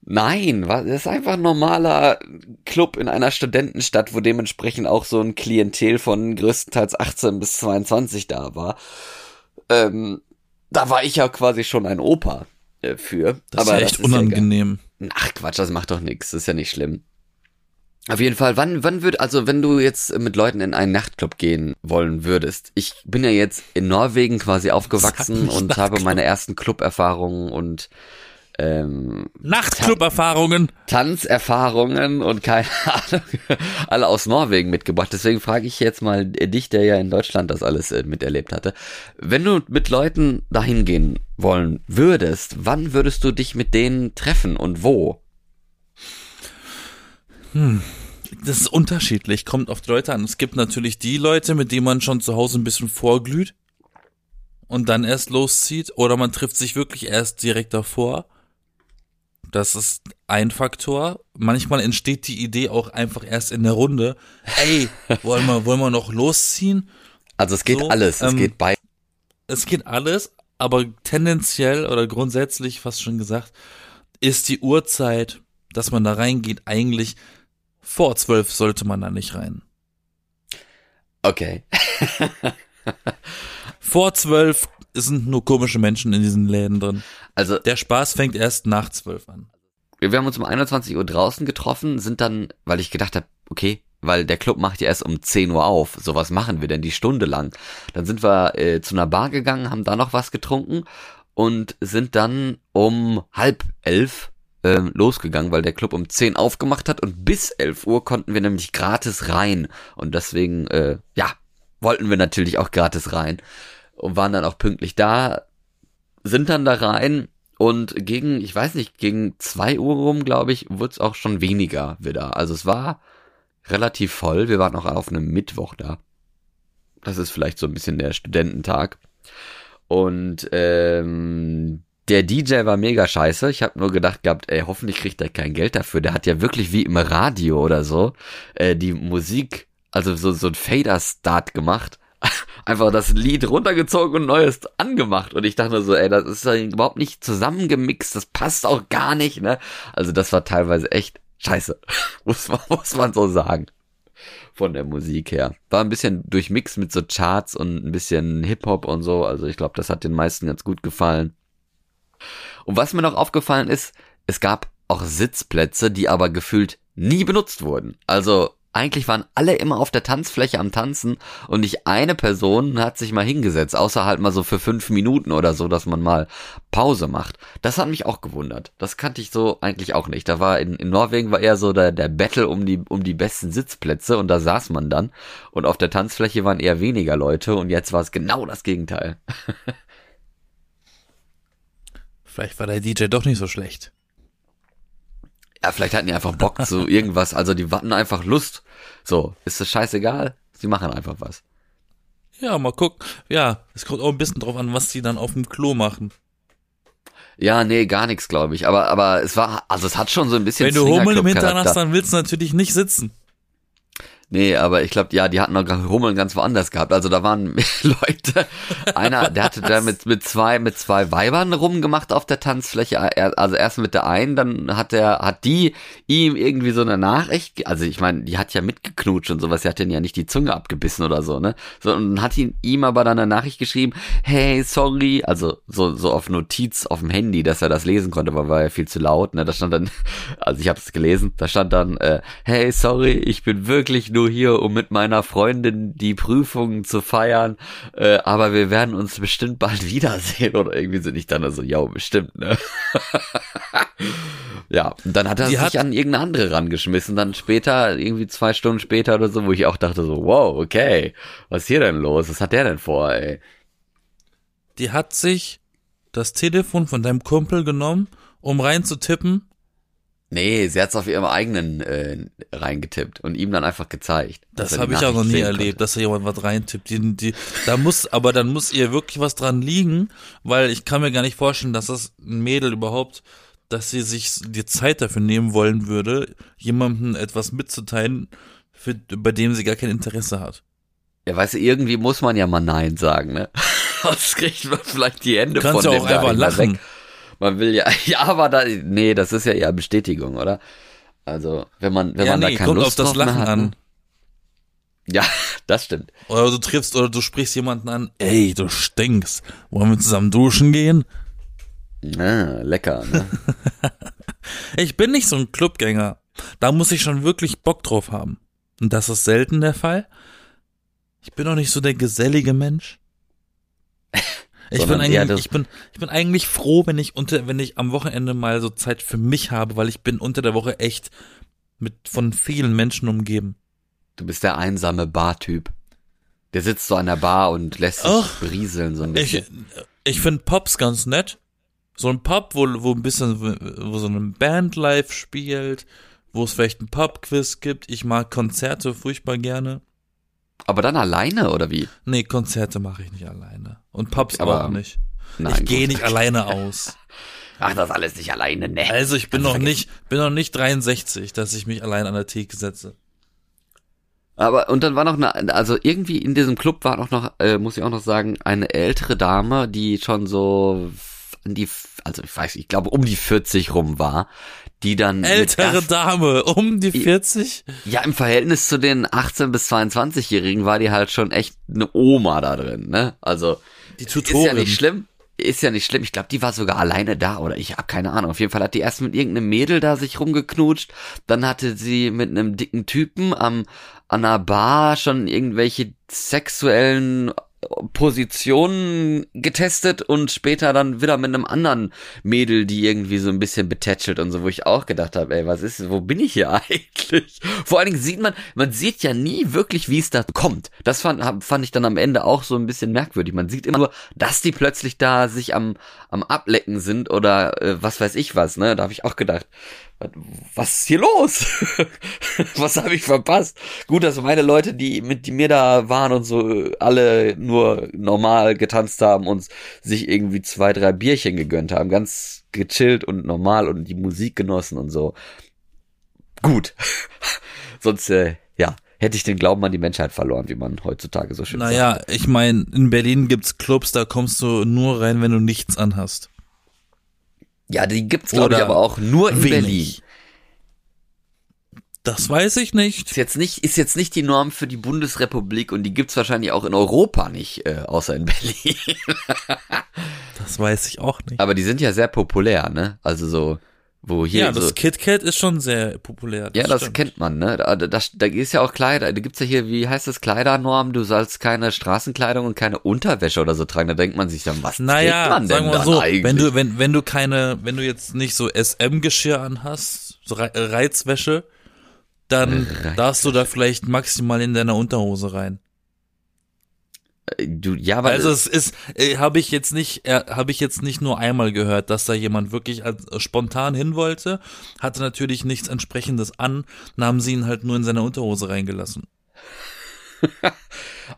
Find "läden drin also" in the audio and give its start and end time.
86.49-87.59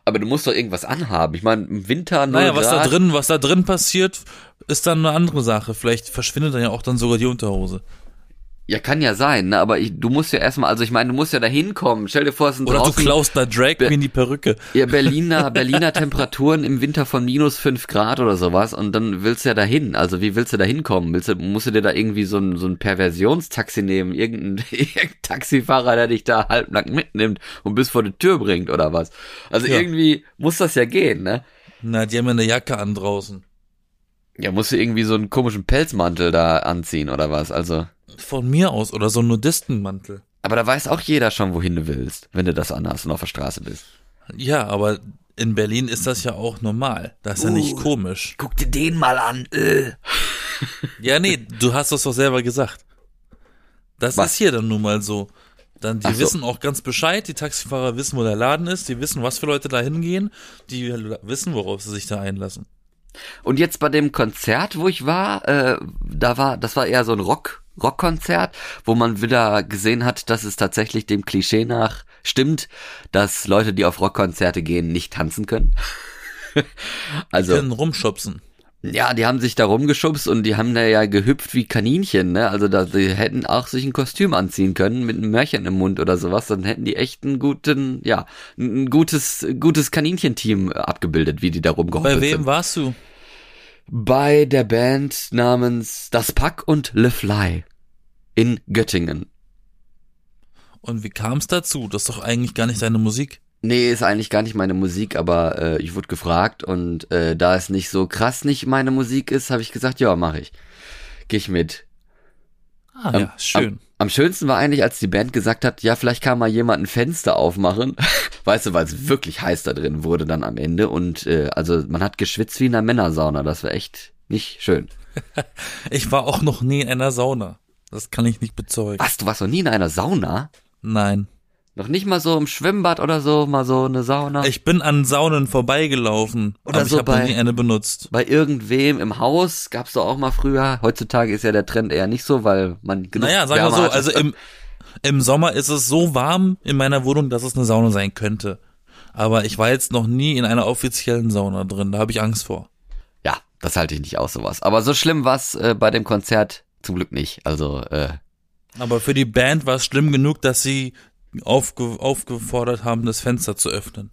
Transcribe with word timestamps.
aber 0.05 0.19
du 0.19 0.25
musst 0.25 0.47
doch 0.47 0.53
irgendwas 0.53 0.85
anhaben. 0.85 1.35
Ich 1.35 1.43
meine, 1.43 1.65
im 1.65 1.87
Winter 1.87 2.25
0 2.25 2.41
Naja, 2.41 2.55
was 2.55 2.69
da 2.69 2.77
Grad, 2.77 2.91
drin, 2.91 3.13
was 3.13 3.27
da 3.27 3.37
drin 3.37 3.63
passiert, 3.65 4.21
ist 4.67 4.87
dann 4.87 4.99
eine 4.99 5.15
andere 5.15 5.41
Sache. 5.43 5.73
Vielleicht 5.73 6.09
verschwindet 6.09 6.53
dann 6.53 6.61
ja 6.61 6.69
auch 6.69 6.81
dann 6.81 6.97
sogar 6.97 7.17
die 7.17 7.25
Unterhose. 7.25 7.81
Ja, 8.65 8.79
kann 8.79 9.01
ja 9.01 9.13
sein, 9.13 9.49
ne? 9.49 9.59
aber 9.59 9.77
ich, 9.79 9.99
du 9.99 10.09
musst 10.09 10.31
ja 10.31 10.39
erstmal, 10.39 10.69
also 10.69 10.85
ich 10.85 10.91
meine, 10.91 11.09
du 11.09 11.15
musst 11.15 11.33
ja 11.33 11.41
da 11.41 11.47
hinkommen. 11.47 12.07
Stell 12.07 12.23
dir 12.23 12.31
vor, 12.31 12.47
es 12.47 12.55
sind 12.57 12.69
Oder 12.69 12.77
du 12.77 12.85
draußen 12.85 13.03
klaust 13.03 13.35
da 13.35 13.45
Drag 13.45 13.77
Queen 13.77 13.99
die 13.99 14.07
Perücke. 14.07 14.55
ja, 14.73 14.85
Berliner, 14.85 15.51
Berliner 15.51 15.91
Temperaturen 15.91 16.63
im 16.63 16.79
Winter 16.79 17.05
von 17.05 17.25
minus 17.25 17.57
fünf 17.57 17.87
Grad 17.87 18.21
oder 18.21 18.37
sowas 18.37 18.73
und 18.73 18.93
dann 18.93 19.21
willst 19.23 19.43
du 19.43 19.49
ja 19.49 19.53
dahin. 19.53 19.97
Also 19.97 20.21
wie 20.21 20.35
willst 20.35 20.53
du 20.53 20.57
da 20.57 20.63
hinkommen? 20.63 21.13
Willst 21.13 21.27
du, 21.27 21.35
musst 21.35 21.67
du 21.67 21.71
dir 21.71 21.81
da 21.81 21.91
irgendwie 21.91 22.23
so 22.23 22.37
ein, 22.37 22.55
so 22.55 22.65
ein 22.65 22.77
Perversionstaxi 22.77 23.81
nehmen? 23.81 24.13
Irgendein, 24.13 24.63
irgendein 24.71 25.09
Taxifahrer, 25.21 25.97
der 25.97 26.07
dich 26.07 26.23
da 26.23 26.47
halbnackt 26.47 26.89
mitnimmt 26.89 27.39
und 27.63 27.75
bis 27.75 27.89
vor 27.89 28.01
die 28.03 28.13
Tür 28.13 28.39
bringt 28.39 28.69
oder 28.69 28.93
was? 28.93 29.09
Also 29.51 29.67
Ja. 29.67 29.75
irgendwie 29.77 30.23
muss 30.37 30.57
das 30.57 30.75
ja 30.75 30.85
gehen, 30.85 31.23
ne? 31.23 31.43
Na, 31.81 32.05
die 32.05 32.17
haben 32.17 32.25
ja 32.27 32.31
eine 32.31 32.45
Jacke 32.45 32.77
an 32.77 32.95
draußen. 32.95 33.43
Ja, 34.37 34.53
musst 34.53 34.71
du 34.71 34.77
irgendwie 34.77 35.03
so 35.03 35.15
einen 35.15 35.29
komischen 35.29 35.65
Pelzmantel 35.65 36.31
da 36.31 36.59
anziehen 36.59 37.09
oder 37.09 37.29
was? 37.29 37.51
Also. 37.51 37.87
Von 38.17 38.49
mir 38.49 38.71
aus. 38.71 38.93
Oder 38.93 39.09
so 39.09 39.21
ein 39.21 39.27
Nudistenmantel. 39.27 40.21
Aber 40.41 40.55
da 40.55 40.65
weiß 40.65 40.87
auch 40.89 40.99
jeder 40.99 41.31
schon, 41.31 41.53
wohin 41.53 41.75
du 41.75 41.87
willst, 41.87 42.29
wenn 42.33 42.45
du 42.45 42.53
das 42.53 42.71
anhast 42.71 43.05
und 43.05 43.11
auf 43.11 43.21
der 43.21 43.27
Straße 43.27 43.61
bist. 43.61 43.85
Ja, 44.35 44.67
aber 44.67 44.99
in 45.35 45.55
Berlin 45.55 45.87
ist 45.87 46.05
das 46.05 46.23
ja 46.23 46.33
auch 46.33 46.61
normal. 46.61 47.15
Das 47.23 47.39
ist 47.39 47.45
ja 47.45 47.49
nicht 47.49 47.73
Uh. 47.73 47.81
komisch. 47.81 48.35
Guck 48.37 48.55
dir 48.57 48.67
den 48.67 48.97
mal 48.97 49.17
an. 49.17 49.47
Äh. 49.51 49.91
Ja, 51.01 51.19
nee, 51.19 51.45
du 51.59 51.73
hast 51.73 51.91
das 51.91 52.03
doch 52.03 52.13
selber 52.13 52.41
gesagt. 52.41 52.85
Das 53.99 54.15
Was? 54.15 54.31
ist 54.31 54.37
hier 54.37 54.51
dann 54.51 54.67
nun 54.67 54.81
mal 54.81 55.01
so. 55.01 55.27
Dann, 55.81 55.99
die 55.99 56.13
so. 56.13 56.19
wissen 56.19 56.43
auch 56.43 56.61
ganz 56.61 56.81
Bescheid, 56.81 57.27
die 57.27 57.33
Taxifahrer 57.33 57.97
wissen, 57.97 58.17
wo 58.17 58.23
der 58.23 58.37
Laden 58.37 58.67
ist, 58.67 58.87
die 58.87 59.01
wissen, 59.01 59.23
was 59.23 59.39
für 59.39 59.47
Leute 59.47 59.67
da 59.67 59.81
hingehen, 59.81 60.29
die 60.69 60.93
wissen, 61.23 61.53
worauf 61.53 61.81
sie 61.81 61.89
sich 61.89 62.05
da 62.05 62.21
einlassen. 62.21 62.65
Und 63.43 63.59
jetzt 63.59 63.79
bei 63.79 63.89
dem 63.89 64.11
Konzert, 64.13 64.77
wo 64.77 64.87
ich 64.87 65.05
war, 65.05 65.45
äh, 65.47 65.77
da 66.05 66.37
war, 66.37 66.57
das 66.57 66.75
war 66.77 66.85
eher 66.87 67.03
so 67.03 67.11
ein 67.11 67.19
Rock, 67.19 67.62
Rockkonzert, 67.81 68.55
wo 68.85 68.95
man 68.95 69.21
wieder 69.21 69.63
gesehen 69.63 70.05
hat, 70.05 70.29
dass 70.29 70.43
es 70.43 70.55
tatsächlich 70.55 71.05
dem 71.05 71.25
Klischee 71.25 71.65
nach 71.65 72.03
stimmt, 72.23 72.69
dass 73.11 73.47
Leute, 73.47 73.73
die 73.73 73.85
auf 73.85 73.99
Rockkonzerte 73.99 74.61
gehen, 74.61 74.87
nicht 74.89 75.13
tanzen 75.13 75.45
können. 75.45 75.75
also, 77.31 77.55
Können 77.55 77.71
rumschubsen. 77.71 78.41
ja, 78.83 79.13
die 79.13 79.25
haben 79.25 79.39
sich 79.39 79.55
da 79.55 79.65
rumgeschubst 79.65 80.27
und 80.27 80.43
die 80.43 80.55
haben 80.55 80.73
da 80.75 80.83
ja 80.85 81.05
gehüpft 81.05 81.53
wie 81.53 81.65
Kaninchen, 81.65 82.31
ne? 82.31 82.49
Also 82.49 82.67
da, 82.67 82.85
die 82.85 83.09
hätten 83.09 83.45
auch 83.45 83.67
sich 83.67 83.83
ein 83.85 83.93
Kostüm 83.93 84.33
anziehen 84.33 84.73
können 84.73 85.03
mit 85.05 85.17
einem 85.17 85.31
Märchen 85.31 85.65
im 85.65 85.73
Mund 85.77 85.99
oder 85.99 86.17
sowas, 86.17 86.47
dann 86.47 86.63
hätten 86.63 86.85
die 86.85 86.95
echt 86.95 87.23
einen 87.23 87.39
guten, 87.39 88.01
ja, 88.03 88.25
ein 88.57 88.89
gutes, 88.89 89.47
gutes 89.59 89.89
Kaninchenteam 89.91 90.71
abgebildet, 90.71 91.41
wie 91.41 91.51
die 91.51 91.61
da 91.61 91.71
rumgehoppelt 91.71 92.15
Bei 92.15 92.21
wem 92.21 92.31
sind. 92.37 92.45
warst 92.45 92.75
du? 92.75 92.93
Bei 93.87 94.45
der 94.45 94.63
Band 94.63 95.27
namens 95.31 96.09
Das 96.09 96.31
Pack 96.31 96.67
und 96.67 96.91
Le 96.93 97.11
Fly 97.11 97.63
in 98.35 98.59
Göttingen. 98.71 99.27
Und 100.81 101.03
wie 101.03 101.09
kam 101.09 101.37
es 101.37 101.47
dazu? 101.47 101.87
Das 101.87 102.03
ist 102.03 102.09
doch 102.09 102.19
eigentlich 102.23 102.53
gar 102.53 102.67
nicht 102.67 102.81
deine 102.81 102.97
Musik. 102.97 103.41
Nee, 103.61 103.89
ist 103.91 104.03
eigentlich 104.03 104.29
gar 104.29 104.41
nicht 104.41 104.55
meine 104.55 104.73
Musik, 104.73 105.15
aber 105.15 105.57
äh, 105.61 105.81
ich 105.81 105.95
wurde 105.95 106.09
gefragt 106.09 106.63
und 106.65 107.09
äh, 107.11 107.35
da 107.37 107.55
es 107.55 107.69
nicht 107.69 107.89
so 107.89 108.07
krass 108.07 108.43
nicht 108.43 108.65
meine 108.65 108.91
Musik 108.91 109.31
ist, 109.31 109.49
habe 109.51 109.61
ich 109.61 109.71
gesagt, 109.71 110.01
ja, 110.01 110.15
mache 110.17 110.39
ich. 110.41 110.51
Geh 111.29 111.37
ich 111.37 111.47
mit. 111.47 111.85
Ah, 112.93 113.09
Am- 113.13 113.21
ja, 113.21 113.33
schön. 113.37 113.79
Am, 113.97 114.09
schönsten 114.09 114.47
war 114.47 114.57
eigentlich, 114.57 114.83
als 114.83 114.99
die 114.99 115.07
Band 115.07 115.33
gesagt 115.33 115.63
hat, 115.63 115.83
ja, 115.83 115.95
vielleicht 115.95 116.21
kann 116.21 116.39
mal 116.39 116.49
jemand 116.49 116.83
ein 116.83 116.87
Fenster 116.87 117.35
aufmachen. 117.37 117.95
Weißt 118.43 118.65
du, 118.65 118.73
weil 118.73 118.85
es 118.85 119.07
wirklich 119.07 119.41
heiß 119.41 119.63
da 119.63 119.73
drin 119.73 120.03
wurde 120.03 120.25
dann 120.25 120.43
am 120.43 120.57
Ende. 120.57 120.89
Und 120.89 121.25
äh, 121.25 121.49
also 121.55 121.83
man 121.87 122.03
hat 122.03 122.17
geschwitzt 122.17 122.59
wie 122.59 122.65
in 122.65 122.75
einer 122.75 122.81
Männersauna. 122.81 123.43
Das 123.43 123.63
war 123.63 123.71
echt 123.71 124.13
nicht 124.27 124.61
schön. 124.61 124.89
Ich 125.91 126.11
war 126.11 126.25
auch 126.25 126.41
noch 126.41 126.61
nie 126.61 126.81
in 126.81 126.89
einer 126.89 127.11
Sauna. 127.11 127.59
Das 127.91 128.09
kann 128.09 128.25
ich 128.25 128.41
nicht 128.41 128.55
bezeugen. 128.55 128.99
Was, 128.99 129.17
du 129.17 129.27
warst 129.27 129.41
noch 129.41 129.47
nie 129.47 129.59
in 129.59 129.67
einer 129.67 129.89
Sauna? 129.89 130.49
Nein. 130.81 131.27
Noch 131.75 131.87
nicht 131.87 132.05
mal 132.05 132.19
so 132.19 132.37
im 132.37 132.45
Schwimmbad 132.45 132.99
oder 132.99 133.19
so, 133.19 133.47
mal 133.47 133.65
so 133.65 133.85
eine 133.85 134.03
Sauna? 134.03 134.45
Ich 134.45 134.63
bin 134.63 134.83
an 134.83 135.05
Saunen 135.05 135.47
vorbeigelaufen, 135.47 136.55
Oder 136.65 136.81
aber 136.81 136.89
so 136.89 136.97
ich 136.97 136.99
habe 136.99 137.11
noch 137.19 137.27
nie 137.27 137.35
eine 137.35 137.51
benutzt. 137.51 138.09
Bei 138.11 138.23
irgendwem 138.23 138.99
im 138.99 139.17
Haus 139.17 139.71
gab's 139.71 139.93
doch 139.93 140.05
auch 140.05 140.17
mal 140.17 140.29
früher. 140.31 140.79
Heutzutage 140.83 141.33
ist 141.33 141.43
ja 141.43 141.51
der 141.51 141.65
Trend 141.65 141.91
eher 141.91 142.05
nicht 142.05 142.25
so, 142.25 142.43
weil 142.43 142.77
man 142.83 143.09
genug 143.09 143.27
Naja, 143.27 143.47
sagen 143.47 143.63
wir 143.63 143.71
so, 143.71 143.89
also 143.89 144.11
im, 144.11 144.35
im 145.01 145.19
Sommer 145.21 145.53
ist 145.53 145.69
es 145.69 145.87
so 145.87 146.13
warm 146.13 146.57
in 146.63 146.77
meiner 146.77 147.05
Wohnung, 147.05 147.31
dass 147.31 147.41
es 147.41 147.55
eine 147.55 147.65
Sauna 147.65 147.89
sein 147.89 148.13
könnte. 148.13 148.59
Aber 149.11 149.45
ich 149.45 149.57
war 149.57 149.69
jetzt 149.69 149.91
noch 149.91 150.05
nie 150.05 150.37
in 150.37 150.45
einer 150.45 150.67
offiziellen 150.67 151.31
Sauna 151.31 151.63
drin, 151.63 151.91
da 151.91 151.97
habe 151.97 152.11
ich 152.11 152.21
Angst 152.21 152.45
vor. 152.45 152.69
Ja, 153.25 153.37
das 153.61 153.77
halte 153.77 153.95
ich 153.95 154.01
nicht 154.01 154.19
aus, 154.19 154.33
sowas. 154.33 154.61
Aber 154.61 154.83
so 154.83 154.93
schlimm 154.93 155.25
war's 155.25 155.55
äh, 155.55 155.75
bei 155.77 155.89
dem 155.89 156.03
Konzert 156.03 156.65
zum 156.83 156.95
Glück 156.95 157.11
nicht. 157.11 157.45
Also, 157.45 157.81
äh, 157.81 158.09
Aber 158.77 158.99
für 158.99 159.15
die 159.15 159.25
Band 159.25 159.65
war 159.65 159.75
es 159.75 159.85
schlimm 159.85 160.11
genug, 160.11 160.41
dass 160.43 160.61
sie 160.61 160.93
aufge 161.43 161.83
aufgefordert 161.99 162.83
haben, 162.83 163.05
das 163.05 163.19
Fenster 163.19 163.55
zu 163.55 163.69
öffnen. 163.69 164.11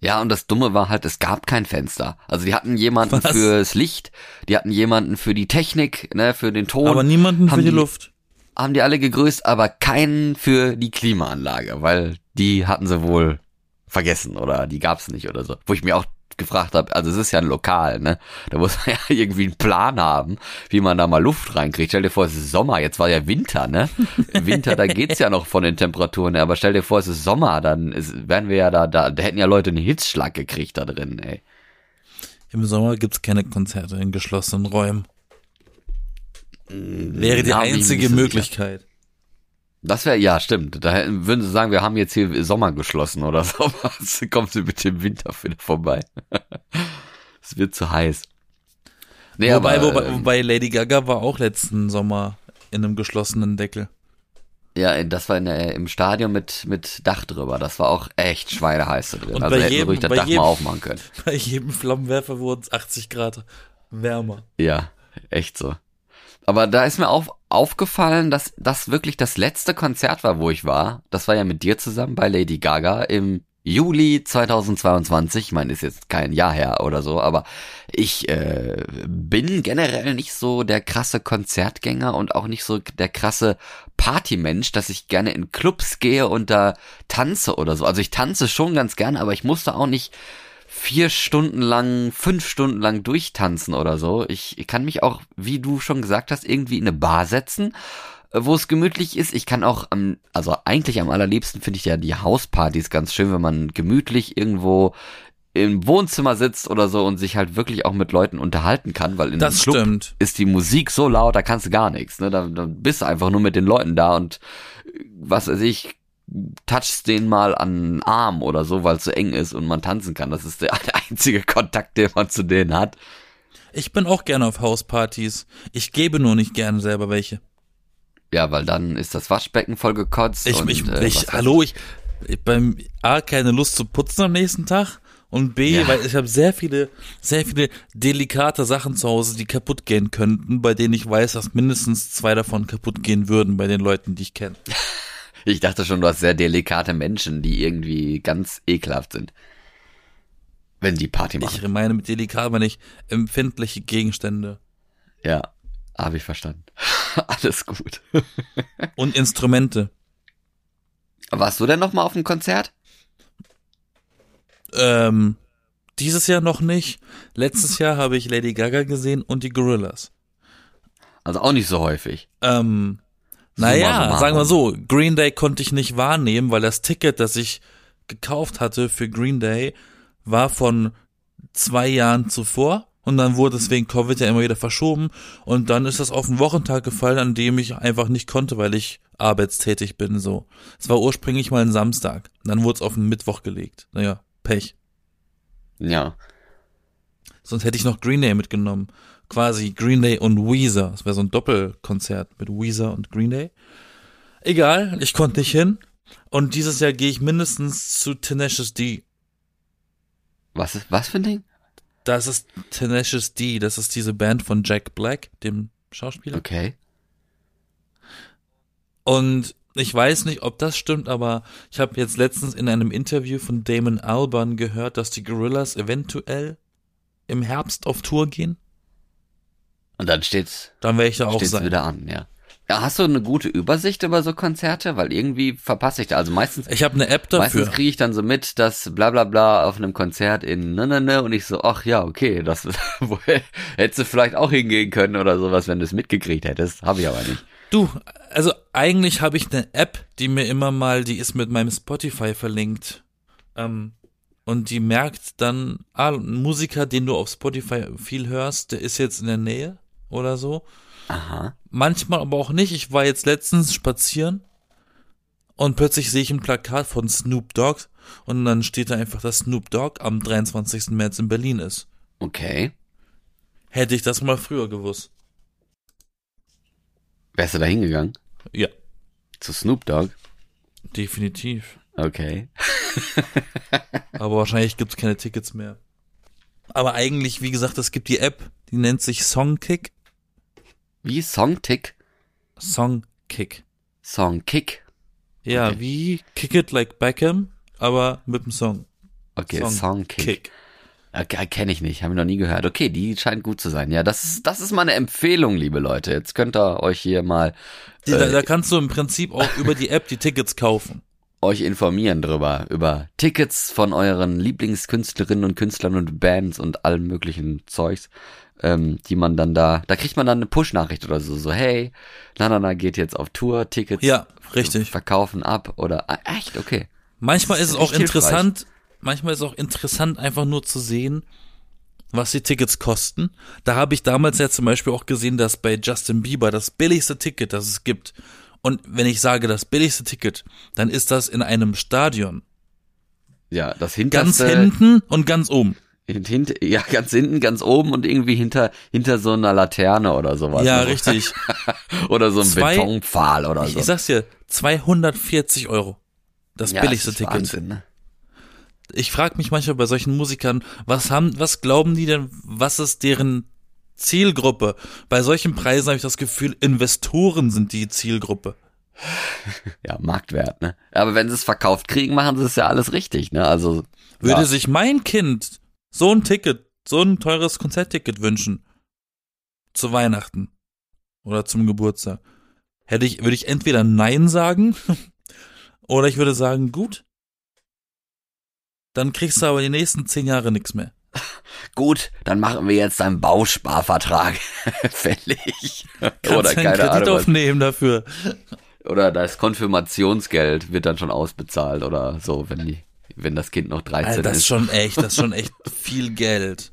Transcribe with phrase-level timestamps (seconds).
[0.00, 2.18] Ja, und das Dumme war halt, es gab kein Fenster.
[2.28, 3.32] Also die hatten jemanden Was?
[3.32, 4.12] fürs Licht,
[4.48, 6.88] die hatten jemanden für die Technik, ne, für den Ton.
[6.88, 8.12] Aber niemanden für die, die- Luft.
[8.56, 13.40] haben die alle gegrüßt, aber keinen für die Klimaanlage, weil die hatten sie wohl
[13.86, 15.56] vergessen oder die gab's nicht oder so.
[15.66, 16.04] Wo ich mir auch
[16.36, 18.18] gefragt habe, also es ist ja ein Lokal, ne?
[18.50, 21.90] Da muss man ja irgendwie einen Plan haben, wie man da mal Luft reinkriegt.
[21.90, 23.88] Stell dir vor, es ist Sommer, jetzt war ja Winter, ne?
[24.32, 27.24] Winter, da geht's ja noch von den Temperaturen her, aber stell dir vor, es ist
[27.24, 30.76] Sommer, dann ist, wären wir ja da, da, da hätten ja Leute einen Hitzschlag gekriegt
[30.76, 31.42] da drin, ey.
[32.50, 35.06] Im Sommer gibt's keine Konzerte in geschlossenen Räumen.
[36.68, 38.86] Wäre die mir einzige Möglichkeit.
[39.86, 40.82] Das wäre, ja, stimmt.
[40.84, 44.20] Da würden sie sagen, wir haben jetzt hier Sommer geschlossen oder sowas.
[44.30, 46.00] Kommen sie bitte im Winter wieder vorbei.
[47.42, 48.22] es wird zu heiß.
[49.36, 52.38] Nee, wobei, aber, wobei, ähm, wobei Lady Gaga war auch letzten Sommer
[52.70, 53.88] in einem geschlossenen Deckel.
[54.76, 57.58] ja, das war in der, im Stadion mit, mit Dach drüber.
[57.58, 59.34] Das war auch echt schweineheiß da drin.
[59.34, 61.00] Und also bei hätten wir jedem- ruhig das Dach jedem- mal aufmachen können.
[61.24, 63.44] Bei jedem Flammenwerfer wurden es 80 Grad
[63.90, 64.44] wärmer.
[64.58, 64.90] Ja,
[65.30, 65.74] echt so.
[66.46, 70.64] Aber da ist mir auf, aufgefallen, dass das wirklich das letzte Konzert war, wo ich
[70.64, 71.02] war.
[71.10, 75.46] Das war ja mit dir zusammen bei Lady Gaga im Juli 2022.
[75.46, 77.44] Ich meine, ist jetzt kein Jahr her oder so, aber
[77.90, 83.56] ich äh, bin generell nicht so der krasse Konzertgänger und auch nicht so der krasse
[83.96, 86.74] Partymensch, dass ich gerne in Clubs gehe und da
[87.08, 87.86] tanze oder so.
[87.86, 90.12] Also ich tanze schon ganz gerne, aber ich musste auch nicht
[90.74, 94.26] vier Stunden lang, fünf Stunden lang durchtanzen oder so.
[94.28, 97.74] Ich, ich kann mich auch, wie du schon gesagt hast, irgendwie in eine Bar setzen,
[98.32, 99.32] äh, wo es gemütlich ist.
[99.34, 103.32] Ich kann auch am, also eigentlich am allerliebsten finde ich ja die Hauspartys ganz schön,
[103.32, 104.94] wenn man gemütlich irgendwo
[105.54, 109.32] im Wohnzimmer sitzt oder so und sich halt wirklich auch mit Leuten unterhalten kann, weil
[109.32, 110.16] in Das Club stimmt.
[110.18, 112.18] ist die Musik so laut, da kannst du gar nichts.
[112.18, 112.30] Ne?
[112.30, 114.40] Da, da bist du einfach nur mit den Leuten da und
[114.86, 115.96] äh, was weiß ich,
[116.66, 119.82] touchst den mal an den Arm oder so, weil es so eng ist und man
[119.82, 120.30] tanzen kann.
[120.30, 120.72] Das ist der,
[121.10, 122.96] einzige Kontakt, den man zu denen hat.
[123.72, 125.46] Ich bin auch gerne auf Hauspartys.
[125.72, 127.40] Ich gebe nur nicht gerne selber welche.
[128.32, 130.46] Ja, weil dann ist das Waschbecken voll gekotzt.
[130.46, 131.74] Ich, und, ich, äh, ich hallo, ich,
[132.26, 135.88] ich beim A keine Lust zu putzen am nächsten Tag Und B, Ja.
[135.88, 136.88] weil ich habe sehr viele,
[137.20, 141.54] sehr viele delikate Sachen zu Hause, die kaputt gehen könnten, bei denen ich weiß, dass
[141.54, 144.56] mindestens zwei davon kaputt gehen würden bei den Leuten, die ich kenne.
[145.44, 149.32] Ich dachte schon, du hast sehr delikate Menschen, die irgendwie ganz ekelhaft sind.
[150.80, 151.60] Wenn die Party machen.
[151.62, 152.78] Ich meine mit delikat meine ich
[153.08, 154.58] empfindliche Gegenstände
[155.24, 155.42] ja,
[155.98, 156.64] habe ich verstanden.
[157.26, 158.02] Alles gut.
[158.96, 159.90] und Instrumente.
[161.30, 162.72] Warst du denn noch mal auf dem Konzert?
[164.74, 165.36] Ähm,
[165.98, 167.00] dieses Jahr noch nicht.
[167.34, 170.12] Letztes Jahr habe ich Lady Gaga gesehen und die Gorillas.
[171.24, 172.28] Also auch nicht so häufig.
[172.42, 173.00] Ähm,
[173.56, 177.60] naja, sagen wir so, Green Day konnte ich nicht wahrnehmen, weil das Ticket, das ich
[178.08, 179.74] gekauft hatte für Green Day,
[180.24, 180.92] war von
[181.52, 185.10] zwei Jahren zuvor und dann wurde es wegen Covid ja immer wieder verschoben
[185.44, 188.74] und dann ist das auf den Wochentag gefallen, an dem ich einfach nicht konnte, weil
[188.74, 190.46] ich arbeitstätig bin, so.
[190.80, 193.86] Es war ursprünglich mal ein Samstag, dann wurde es auf den Mittwoch gelegt.
[193.92, 194.74] Naja, Pech.
[195.78, 196.16] Ja.
[197.42, 198.88] Sonst hätte ich noch Green Day mitgenommen.
[199.34, 200.90] Quasi Green Day und Weezer.
[200.90, 203.50] Das wäre so ein Doppelkonzert mit Weezer und Green Day.
[204.42, 205.78] Egal, ich konnte nicht hin.
[206.30, 209.02] Und dieses Jahr gehe ich mindestens zu Tenacious D.
[210.54, 211.44] Was ist, was für ein Ding?
[212.04, 213.58] Das ist Tenacious D.
[213.58, 216.36] Das ist diese Band von Jack Black, dem Schauspieler.
[216.38, 216.74] Okay.
[219.02, 221.42] Und ich weiß nicht, ob das stimmt, aber
[221.72, 226.56] ich habe jetzt letztens in einem Interview von Damon Albarn gehört, dass die Gorillas eventuell
[227.26, 228.58] im Herbst auf Tour gehen.
[229.98, 231.64] Und dann steht's, Dann werde ich da auch steht's sein.
[231.64, 232.26] wieder an, ja.
[232.68, 234.96] Ja, hast du eine gute Übersicht über so Konzerte?
[234.96, 236.16] Weil irgendwie verpasse ich da.
[236.16, 237.38] Also meistens, Ich habe eine App dafür.
[237.60, 240.86] meistens kriege ich dann so mit, dass bla bla bla auf einem Konzert in ne
[240.86, 242.66] ne ne und ich so, ach ja, okay, das
[243.00, 243.42] woher
[243.76, 246.80] hättest du vielleicht auch hingehen können oder sowas, wenn du es mitgekriegt hättest.
[246.82, 247.44] Habe ich aber nicht.
[247.70, 247.90] Du,
[248.30, 252.32] also eigentlich habe ich eine App, die mir immer mal, die ist mit meinem Spotify
[252.34, 253.04] verlinkt.
[253.56, 253.92] Ähm,
[254.46, 258.96] und die merkt dann, ah, ein Musiker, den du auf Spotify viel hörst, der ist
[258.98, 259.76] jetzt in der Nähe
[260.14, 260.64] oder so.
[261.08, 261.56] Aha.
[261.70, 262.72] Manchmal aber auch nicht.
[262.72, 264.42] Ich war jetzt letztens spazieren
[265.56, 267.82] und plötzlich sehe ich ein Plakat von Snoop Dogg
[268.24, 270.90] und dann steht da einfach, dass Snoop Dogg am 23.
[270.90, 271.88] März in Berlin ist.
[272.20, 272.72] Okay.
[273.70, 275.10] Hätte ich das mal früher gewusst.
[277.34, 278.12] Wärst du da hingegangen?
[278.52, 278.68] Ja,
[279.40, 280.10] Zu Snoop Dogg?
[280.96, 281.78] definitiv.
[281.96, 282.48] Okay.
[284.12, 285.78] Aber wahrscheinlich gibt's keine Tickets mehr.
[286.68, 289.92] Aber eigentlich, wie gesagt, es gibt die App, die nennt sich Songkick.
[291.04, 291.94] Wie Songtick?
[292.58, 293.62] Songkick.
[294.02, 294.82] Songkick?
[295.42, 295.76] Ja, Okay.
[295.80, 298.86] wie Kick It Like Beckham, aber mit dem Song.
[299.34, 300.24] Okay, Song Songkick.
[300.24, 300.50] Kick.
[301.12, 302.66] Okay, kenne ich nicht, habe ich noch nie gehört.
[302.66, 303.92] Okay, die scheint gut zu sein.
[303.92, 306.10] Ja, das ist, das ist mal eine Empfehlung, liebe Leute.
[306.10, 307.54] Jetzt könnt ihr euch hier mal
[308.06, 311.02] Die, da, da kannst du im Prinzip auch über die App die Tickets kaufen.
[311.44, 317.62] Euch informieren drüber, über Tickets von euren Lieblingskünstlerinnen und Künstlern und Bands und allem möglichen
[317.66, 318.08] Zeugs,
[318.62, 321.92] ähm, die man dann da, da kriegt man dann eine Push-Nachricht oder so, so, hey,
[322.38, 324.90] na, na, na, geht jetzt auf Tour, Tickets Ja, richtig.
[324.90, 326.88] verkaufen ab oder, ah, echt, okay.
[327.20, 328.16] Manchmal ist es auch echt hilfreich.
[328.16, 328.66] interessant,
[329.00, 331.24] manchmal ist es auch interessant, einfach nur zu sehen,
[332.10, 333.30] was die Tickets kosten.
[333.64, 337.18] Da habe ich damals ja zum Beispiel auch gesehen, dass bei Justin Bieber das billigste
[337.18, 338.14] Ticket, das es gibt.
[338.64, 340.42] Und wenn ich sage das billigste Ticket,
[340.74, 342.42] dann ist das in einem Stadion.
[343.50, 345.76] Ja, das Ganz hinterste, hinten und ganz oben.
[346.08, 350.64] hint, ja, ganz hinten, ganz oben und irgendwie hinter, hinter so einer Laterne oder sowas.
[350.64, 350.86] ja, ne?
[350.86, 351.30] richtig.
[352.08, 353.78] Oder so ein Zwei- Betonpfahl oder Ich, so.
[353.80, 355.96] ich sag's dir, 240 Euro.
[356.56, 357.34] Das ja, billigste das Ticket.
[357.34, 357.82] Wahnsinn, ne?
[358.92, 363.02] Ich frage mich manchmal bei solchen Musikern, was haben, was glauben die denn, was ist
[363.02, 363.44] deren
[363.96, 364.76] Zielgruppe?
[365.08, 368.56] Bei solchen Preisen habe ich das Gefühl, Investoren sind die Zielgruppe.
[369.86, 370.76] Ja, Marktwert, ne?
[370.92, 373.46] Aber wenn sie es verkauft kriegen, machen sie es ja alles richtig, ne?
[373.46, 373.84] Also,
[374.20, 374.46] Würde ja.
[374.46, 378.64] sich mein Kind so ein Ticket, so ein teures Konzertticket wünschen
[379.74, 380.48] zu Weihnachten
[381.24, 382.20] oder zum Geburtstag,
[382.86, 384.76] hätte ich, würde ich entweder Nein sagen
[385.88, 387.04] oder ich würde sagen, gut,
[388.94, 390.92] dann kriegst du aber die nächsten zehn Jahre nichts mehr.
[391.74, 394.34] Gut, dann machen wir jetzt einen Bausparvertrag
[394.90, 395.86] fällig.
[396.00, 397.08] Kannst Oder keine Kredit Ahnung.
[397.16, 398.04] Aufnehmen dafür.
[398.84, 402.78] Oder das Konfirmationsgeld wird dann schon ausbezahlt oder so, wenn die,
[403.16, 404.46] wenn das Kind noch 13 Alter, das ist ist.
[404.46, 406.72] schon echt, das ist schon echt viel Geld.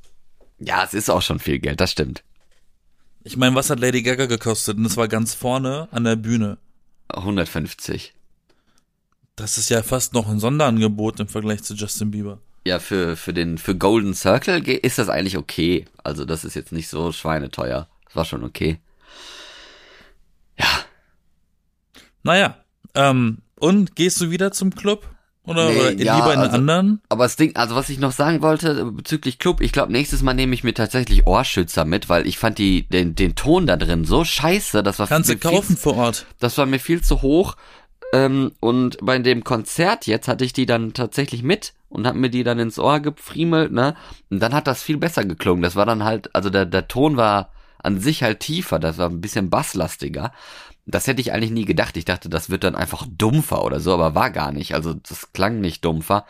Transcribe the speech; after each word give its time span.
Ja, 0.60 0.84
es 0.84 0.94
ist 0.94 1.10
auch 1.10 1.22
schon 1.22 1.40
viel 1.40 1.60
Geld, 1.60 1.80
das 1.80 1.92
stimmt. 1.92 2.24
Ich 3.24 3.38
meine, 3.38 3.56
was 3.56 3.70
hat 3.70 3.80
Lady 3.80 4.02
Gaga 4.02 4.26
gekostet? 4.26 4.78
Und 4.78 4.84
das 4.84 4.98
war 4.98 5.08
ganz 5.08 5.34
vorne 5.34 5.88
an 5.92 6.04
der 6.04 6.16
Bühne. 6.16 6.58
150. 7.10 8.14
Das 9.36 9.58
ist 9.58 9.70
ja 9.70 9.84
fast 9.84 10.14
noch 10.14 10.28
ein 10.28 10.40
Sonderangebot 10.40 11.20
im 11.20 11.28
Vergleich 11.28 11.64
zu 11.64 11.74
Justin 11.76 12.12
Bieber. 12.12 12.40
Ja, 12.64 12.80
für, 12.80 13.16
für 13.16 13.34
den, 13.34 13.58
für 13.58 13.76
Golden 13.76 14.14
Circle 14.14 14.62
ist 14.68 15.00
das 15.00 15.10
eigentlich 15.10 15.38
okay. 15.38 15.86
Also, 16.04 16.26
das 16.26 16.44
ist 16.44 16.56
jetzt 16.56 16.72
nicht 16.72 16.90
so 16.90 17.12
schweineteuer. 17.12 17.88
Das 18.06 18.16
war 18.16 18.26
schon 18.26 18.44
okay. 18.44 18.80
Ja, 20.60 20.68
Naja, 22.24 22.58
ähm, 22.94 23.40
und 23.60 23.96
gehst 23.96 24.22
du 24.22 24.30
wieder 24.30 24.52
zum 24.52 24.76
Club? 24.76 25.08
Oder, 25.44 25.70
Nee, 25.70 25.80
oder 25.80 25.92
ja, 25.94 26.16
lieber 26.18 26.34
in 26.34 26.40
also- 26.40 26.56
anderen? 26.58 27.02
Aber 27.10 27.24
das 27.24 27.36
Ding, 27.36 27.56
also 27.56 27.76
was 27.76 27.90
ich 27.90 27.98
noch 27.98 28.12
sagen 28.12 28.44
wollte 28.44 28.80
äh, 28.80 28.92
bezüglich 28.92 29.40
Club, 29.40 29.60
ich 29.62 29.72
glaube, 29.72 29.92
nächstes 29.92 30.22
Mal 30.22 30.36
nehme 30.36 30.54
ich 30.54 30.64
mir 30.64 30.76
tatsächlich 30.76 31.26
Ohrschützer 31.26 31.84
mit, 31.84 32.10
weil 32.10 32.28
ich 32.28 32.38
fand 32.38 32.60
die, 32.60 32.88
den, 32.88 33.16
den 33.16 33.34
Ton 33.34 33.66
da 33.66 33.76
drin 33.76 34.06
so 34.06 34.24
scheiße, 34.24 34.84
das 34.84 35.00
war 35.00 35.08
Kannst 35.08 35.30
du 35.30 35.34
mir 35.34 35.40
viel 35.40 35.50
kaufen 35.52 35.78
vor 35.78 35.96
Ort. 35.98 36.28
Das 36.40 36.60
war 36.60 36.68
mir 36.68 36.80
viel 36.80 37.02
zu 37.02 37.24
hoch. 37.24 37.56
Ähm, 38.14 38.52
und 38.60 38.98
bei 39.02 39.18
dem 39.20 39.44
Konzert 39.44 40.08
jetzt 40.08 40.28
hatte 40.28 40.44
ich 40.46 40.54
die 40.54 40.66
dann 40.66 40.94
tatsächlich 40.94 41.44
mit 41.44 41.74
und 41.90 42.06
hab 42.08 42.16
mir 42.16 42.30
die 42.30 42.44
dann 42.44 42.60
ins 42.60 42.80
Ohr 42.80 43.00
gefriemelt, 43.00 43.72
ne? 43.72 43.96
Und 44.30 44.42
dann 44.42 44.54
hat 44.54 44.68
das 44.68 44.84
viel 44.84 44.98
besser 44.98 45.26
geklungen. 45.26 45.62
Das 45.62 45.76
war 45.76 45.86
dann 45.86 46.04
halt, 46.04 46.34
also 46.36 46.50
der, 46.50 46.66
der 46.66 46.88
Ton 46.88 47.18
war 47.18 47.52
an 47.84 48.00
sich 48.00 48.24
halt 48.24 48.42
tiefer, 48.42 48.80
das 48.80 48.98
war 48.98 49.10
ein 49.10 49.22
bisschen 49.22 49.50
basslastiger. 49.50 50.32
Das 50.86 51.08
hätte 51.08 51.22
ich 51.22 51.32
eigentlich 51.32 51.52
nie 51.52 51.66
gedacht. 51.66 51.96
Ich 51.98 52.06
dachte, 52.06 52.30
das 52.30 52.50
wird 52.50 52.64
dann 52.64 52.76
einfach 52.76 53.06
dumpfer 53.10 53.64
oder 53.64 53.80
so, 53.80 53.94
aber 53.94 54.16
war 54.16 54.32
gar 54.32 54.52
nicht. 54.52 54.74
Also 54.76 54.94
das 54.94 55.32
klang 55.32 55.62
nicht 55.62 55.86
dumpfer. 55.86 56.26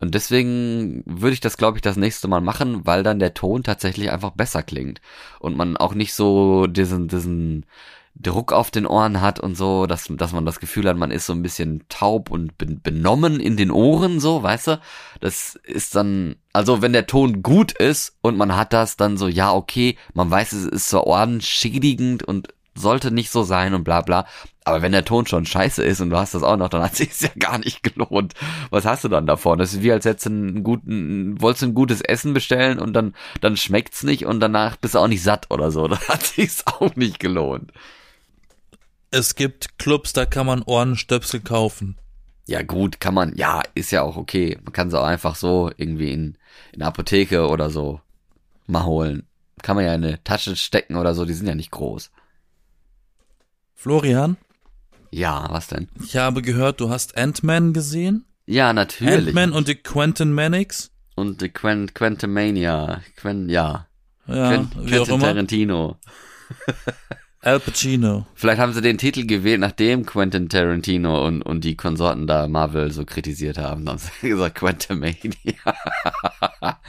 Und 0.00 0.14
deswegen 0.14 1.02
würde 1.06 1.34
ich 1.34 1.40
das, 1.40 1.58
glaube 1.58 1.78
ich, 1.78 1.82
das 1.82 1.96
nächste 1.96 2.26
Mal 2.26 2.40
machen, 2.40 2.86
weil 2.86 3.02
dann 3.02 3.18
der 3.18 3.34
Ton 3.34 3.62
tatsächlich 3.62 4.10
einfach 4.10 4.30
besser 4.30 4.62
klingt. 4.62 5.00
Und 5.38 5.56
man 5.56 5.76
auch 5.76 5.94
nicht 5.94 6.14
so 6.14 6.66
diesen, 6.66 7.08
diesen 7.08 7.66
Druck 8.14 8.52
auf 8.52 8.70
den 8.70 8.86
Ohren 8.86 9.20
hat 9.20 9.40
und 9.40 9.56
so, 9.56 9.86
dass, 9.86 10.08
dass 10.10 10.32
man 10.32 10.44
das 10.44 10.60
Gefühl 10.60 10.88
hat, 10.88 10.96
man 10.96 11.10
ist 11.10 11.26
so 11.26 11.32
ein 11.32 11.42
bisschen 11.42 11.84
taub 11.88 12.30
und 12.30 12.58
ben- 12.58 12.80
benommen 12.82 13.40
in 13.40 13.56
den 13.56 13.70
Ohren, 13.70 14.20
so, 14.20 14.42
weißt 14.42 14.66
du? 14.68 14.80
Das 15.20 15.54
ist 15.64 15.94
dann, 15.94 16.36
also 16.52 16.82
wenn 16.82 16.92
der 16.92 17.06
Ton 17.06 17.42
gut 17.42 17.72
ist 17.72 18.16
und 18.20 18.36
man 18.36 18.56
hat 18.56 18.72
das 18.72 18.96
dann 18.96 19.16
so, 19.16 19.26
ja, 19.28 19.52
okay, 19.52 19.96
man 20.12 20.30
weiß, 20.30 20.52
es 20.52 20.66
ist 20.66 20.88
so 20.88 21.04
ohrenschädigend 21.04 22.22
und 22.22 22.48
sollte 22.74 23.10
nicht 23.10 23.30
so 23.30 23.42
sein 23.42 23.74
und 23.74 23.84
bla 23.84 24.00
bla. 24.00 24.26
Aber 24.64 24.82
wenn 24.82 24.92
der 24.92 25.04
Ton 25.04 25.26
schon 25.26 25.46
scheiße 25.46 25.82
ist 25.82 26.00
und 26.00 26.10
du 26.10 26.16
hast 26.16 26.34
das 26.34 26.42
auch 26.42 26.56
noch, 26.56 26.68
dann 26.68 26.82
hat 26.82 26.96
sich's 26.96 27.20
ja 27.20 27.30
gar 27.38 27.58
nicht 27.58 27.82
gelohnt. 27.82 28.34
Was 28.70 28.84
hast 28.84 29.04
du 29.04 29.08
dann 29.08 29.26
davon? 29.26 29.58
Das 29.58 29.72
ist 29.72 29.82
wie 29.82 29.92
als 29.92 30.04
hättest 30.04 30.26
du 30.26 30.30
einen 30.30 30.62
guten, 30.62 31.40
wolltest 31.40 31.62
du 31.62 31.66
ein 31.66 31.74
gutes 31.74 32.00
Essen 32.00 32.34
bestellen 32.34 32.78
und 32.78 32.92
dann, 32.92 33.14
dann 33.40 33.56
schmeckt's 33.56 34.02
nicht 34.02 34.26
und 34.26 34.40
danach 34.40 34.76
bist 34.76 34.94
du 34.94 34.98
auch 34.98 35.08
nicht 35.08 35.22
satt 35.22 35.46
oder 35.50 35.70
so. 35.70 35.88
Dann 35.88 36.00
hat 36.00 36.22
sich's 36.22 36.64
auch 36.66 36.94
nicht 36.96 37.18
gelohnt. 37.20 37.72
Es 39.10 39.34
gibt 39.34 39.78
Clubs, 39.78 40.12
da 40.12 40.24
kann 40.26 40.46
man 40.46 40.62
Ohrenstöpsel 40.62 41.40
kaufen. 41.40 41.96
Ja 42.46 42.62
gut, 42.62 43.00
kann 43.00 43.14
man, 43.14 43.34
ja, 43.36 43.62
ist 43.74 43.90
ja 43.90 44.02
auch 44.02 44.16
okay. 44.16 44.58
Man 44.64 44.72
kann 44.72 44.90
sie 44.90 44.98
auch 44.98 45.04
einfach 45.06 45.36
so 45.36 45.70
irgendwie 45.76 46.12
in, 46.12 46.36
in 46.72 46.82
Apotheke 46.82 47.46
oder 47.48 47.70
so 47.70 48.00
mal 48.66 48.84
holen. 48.84 49.26
Kann 49.62 49.76
man 49.76 49.84
ja 49.84 49.94
in 49.94 50.04
eine 50.04 50.22
Tasche 50.24 50.56
stecken 50.56 50.96
oder 50.96 51.14
so, 51.14 51.24
die 51.24 51.34
sind 51.34 51.46
ja 51.46 51.54
nicht 51.54 51.70
groß. 51.70 52.10
Florian, 53.74 54.36
Ja, 55.10 55.46
was 55.50 55.68
denn? 55.68 55.88
ich 56.02 56.16
habe 56.16 56.42
gehört, 56.42 56.80
du 56.80 56.90
hast 56.90 57.16
Ant-Man 57.16 57.72
gesehen. 57.72 58.26
Ja, 58.46 58.72
natürlich. 58.72 59.28
Ant-Man 59.28 59.52
und 59.52 59.68
die 59.68 59.76
Quentin 59.76 60.32
Mannix. 60.32 60.90
Und 61.14 61.40
die 61.40 61.48
Quent 61.50 61.94
Quentimania. 61.94 63.00
Quen 63.16 63.48
ja. 63.48 63.86
Ja, 64.26 64.48
Quent 64.48 64.72
Quentin. 64.88 65.20
Tarantino. 65.20 65.96
Al 67.42 67.58
Pacino. 67.58 68.26
Vielleicht 68.34 68.60
haben 68.60 68.74
sie 68.74 68.82
den 68.82 68.98
Titel 68.98 69.24
gewählt, 69.24 69.60
nachdem 69.60 70.04
Quentin 70.04 70.50
Tarantino 70.50 71.26
und, 71.26 71.40
und 71.40 71.64
die 71.64 71.74
Konsorten 71.74 72.26
da 72.26 72.46
Marvel 72.48 72.92
so 72.92 73.06
kritisiert 73.06 73.56
haben. 73.56 73.86
Dann 73.86 73.98
haben 73.98 74.10
sie 74.20 74.28
gesagt 74.28 74.56
Quentimania. 74.56 75.74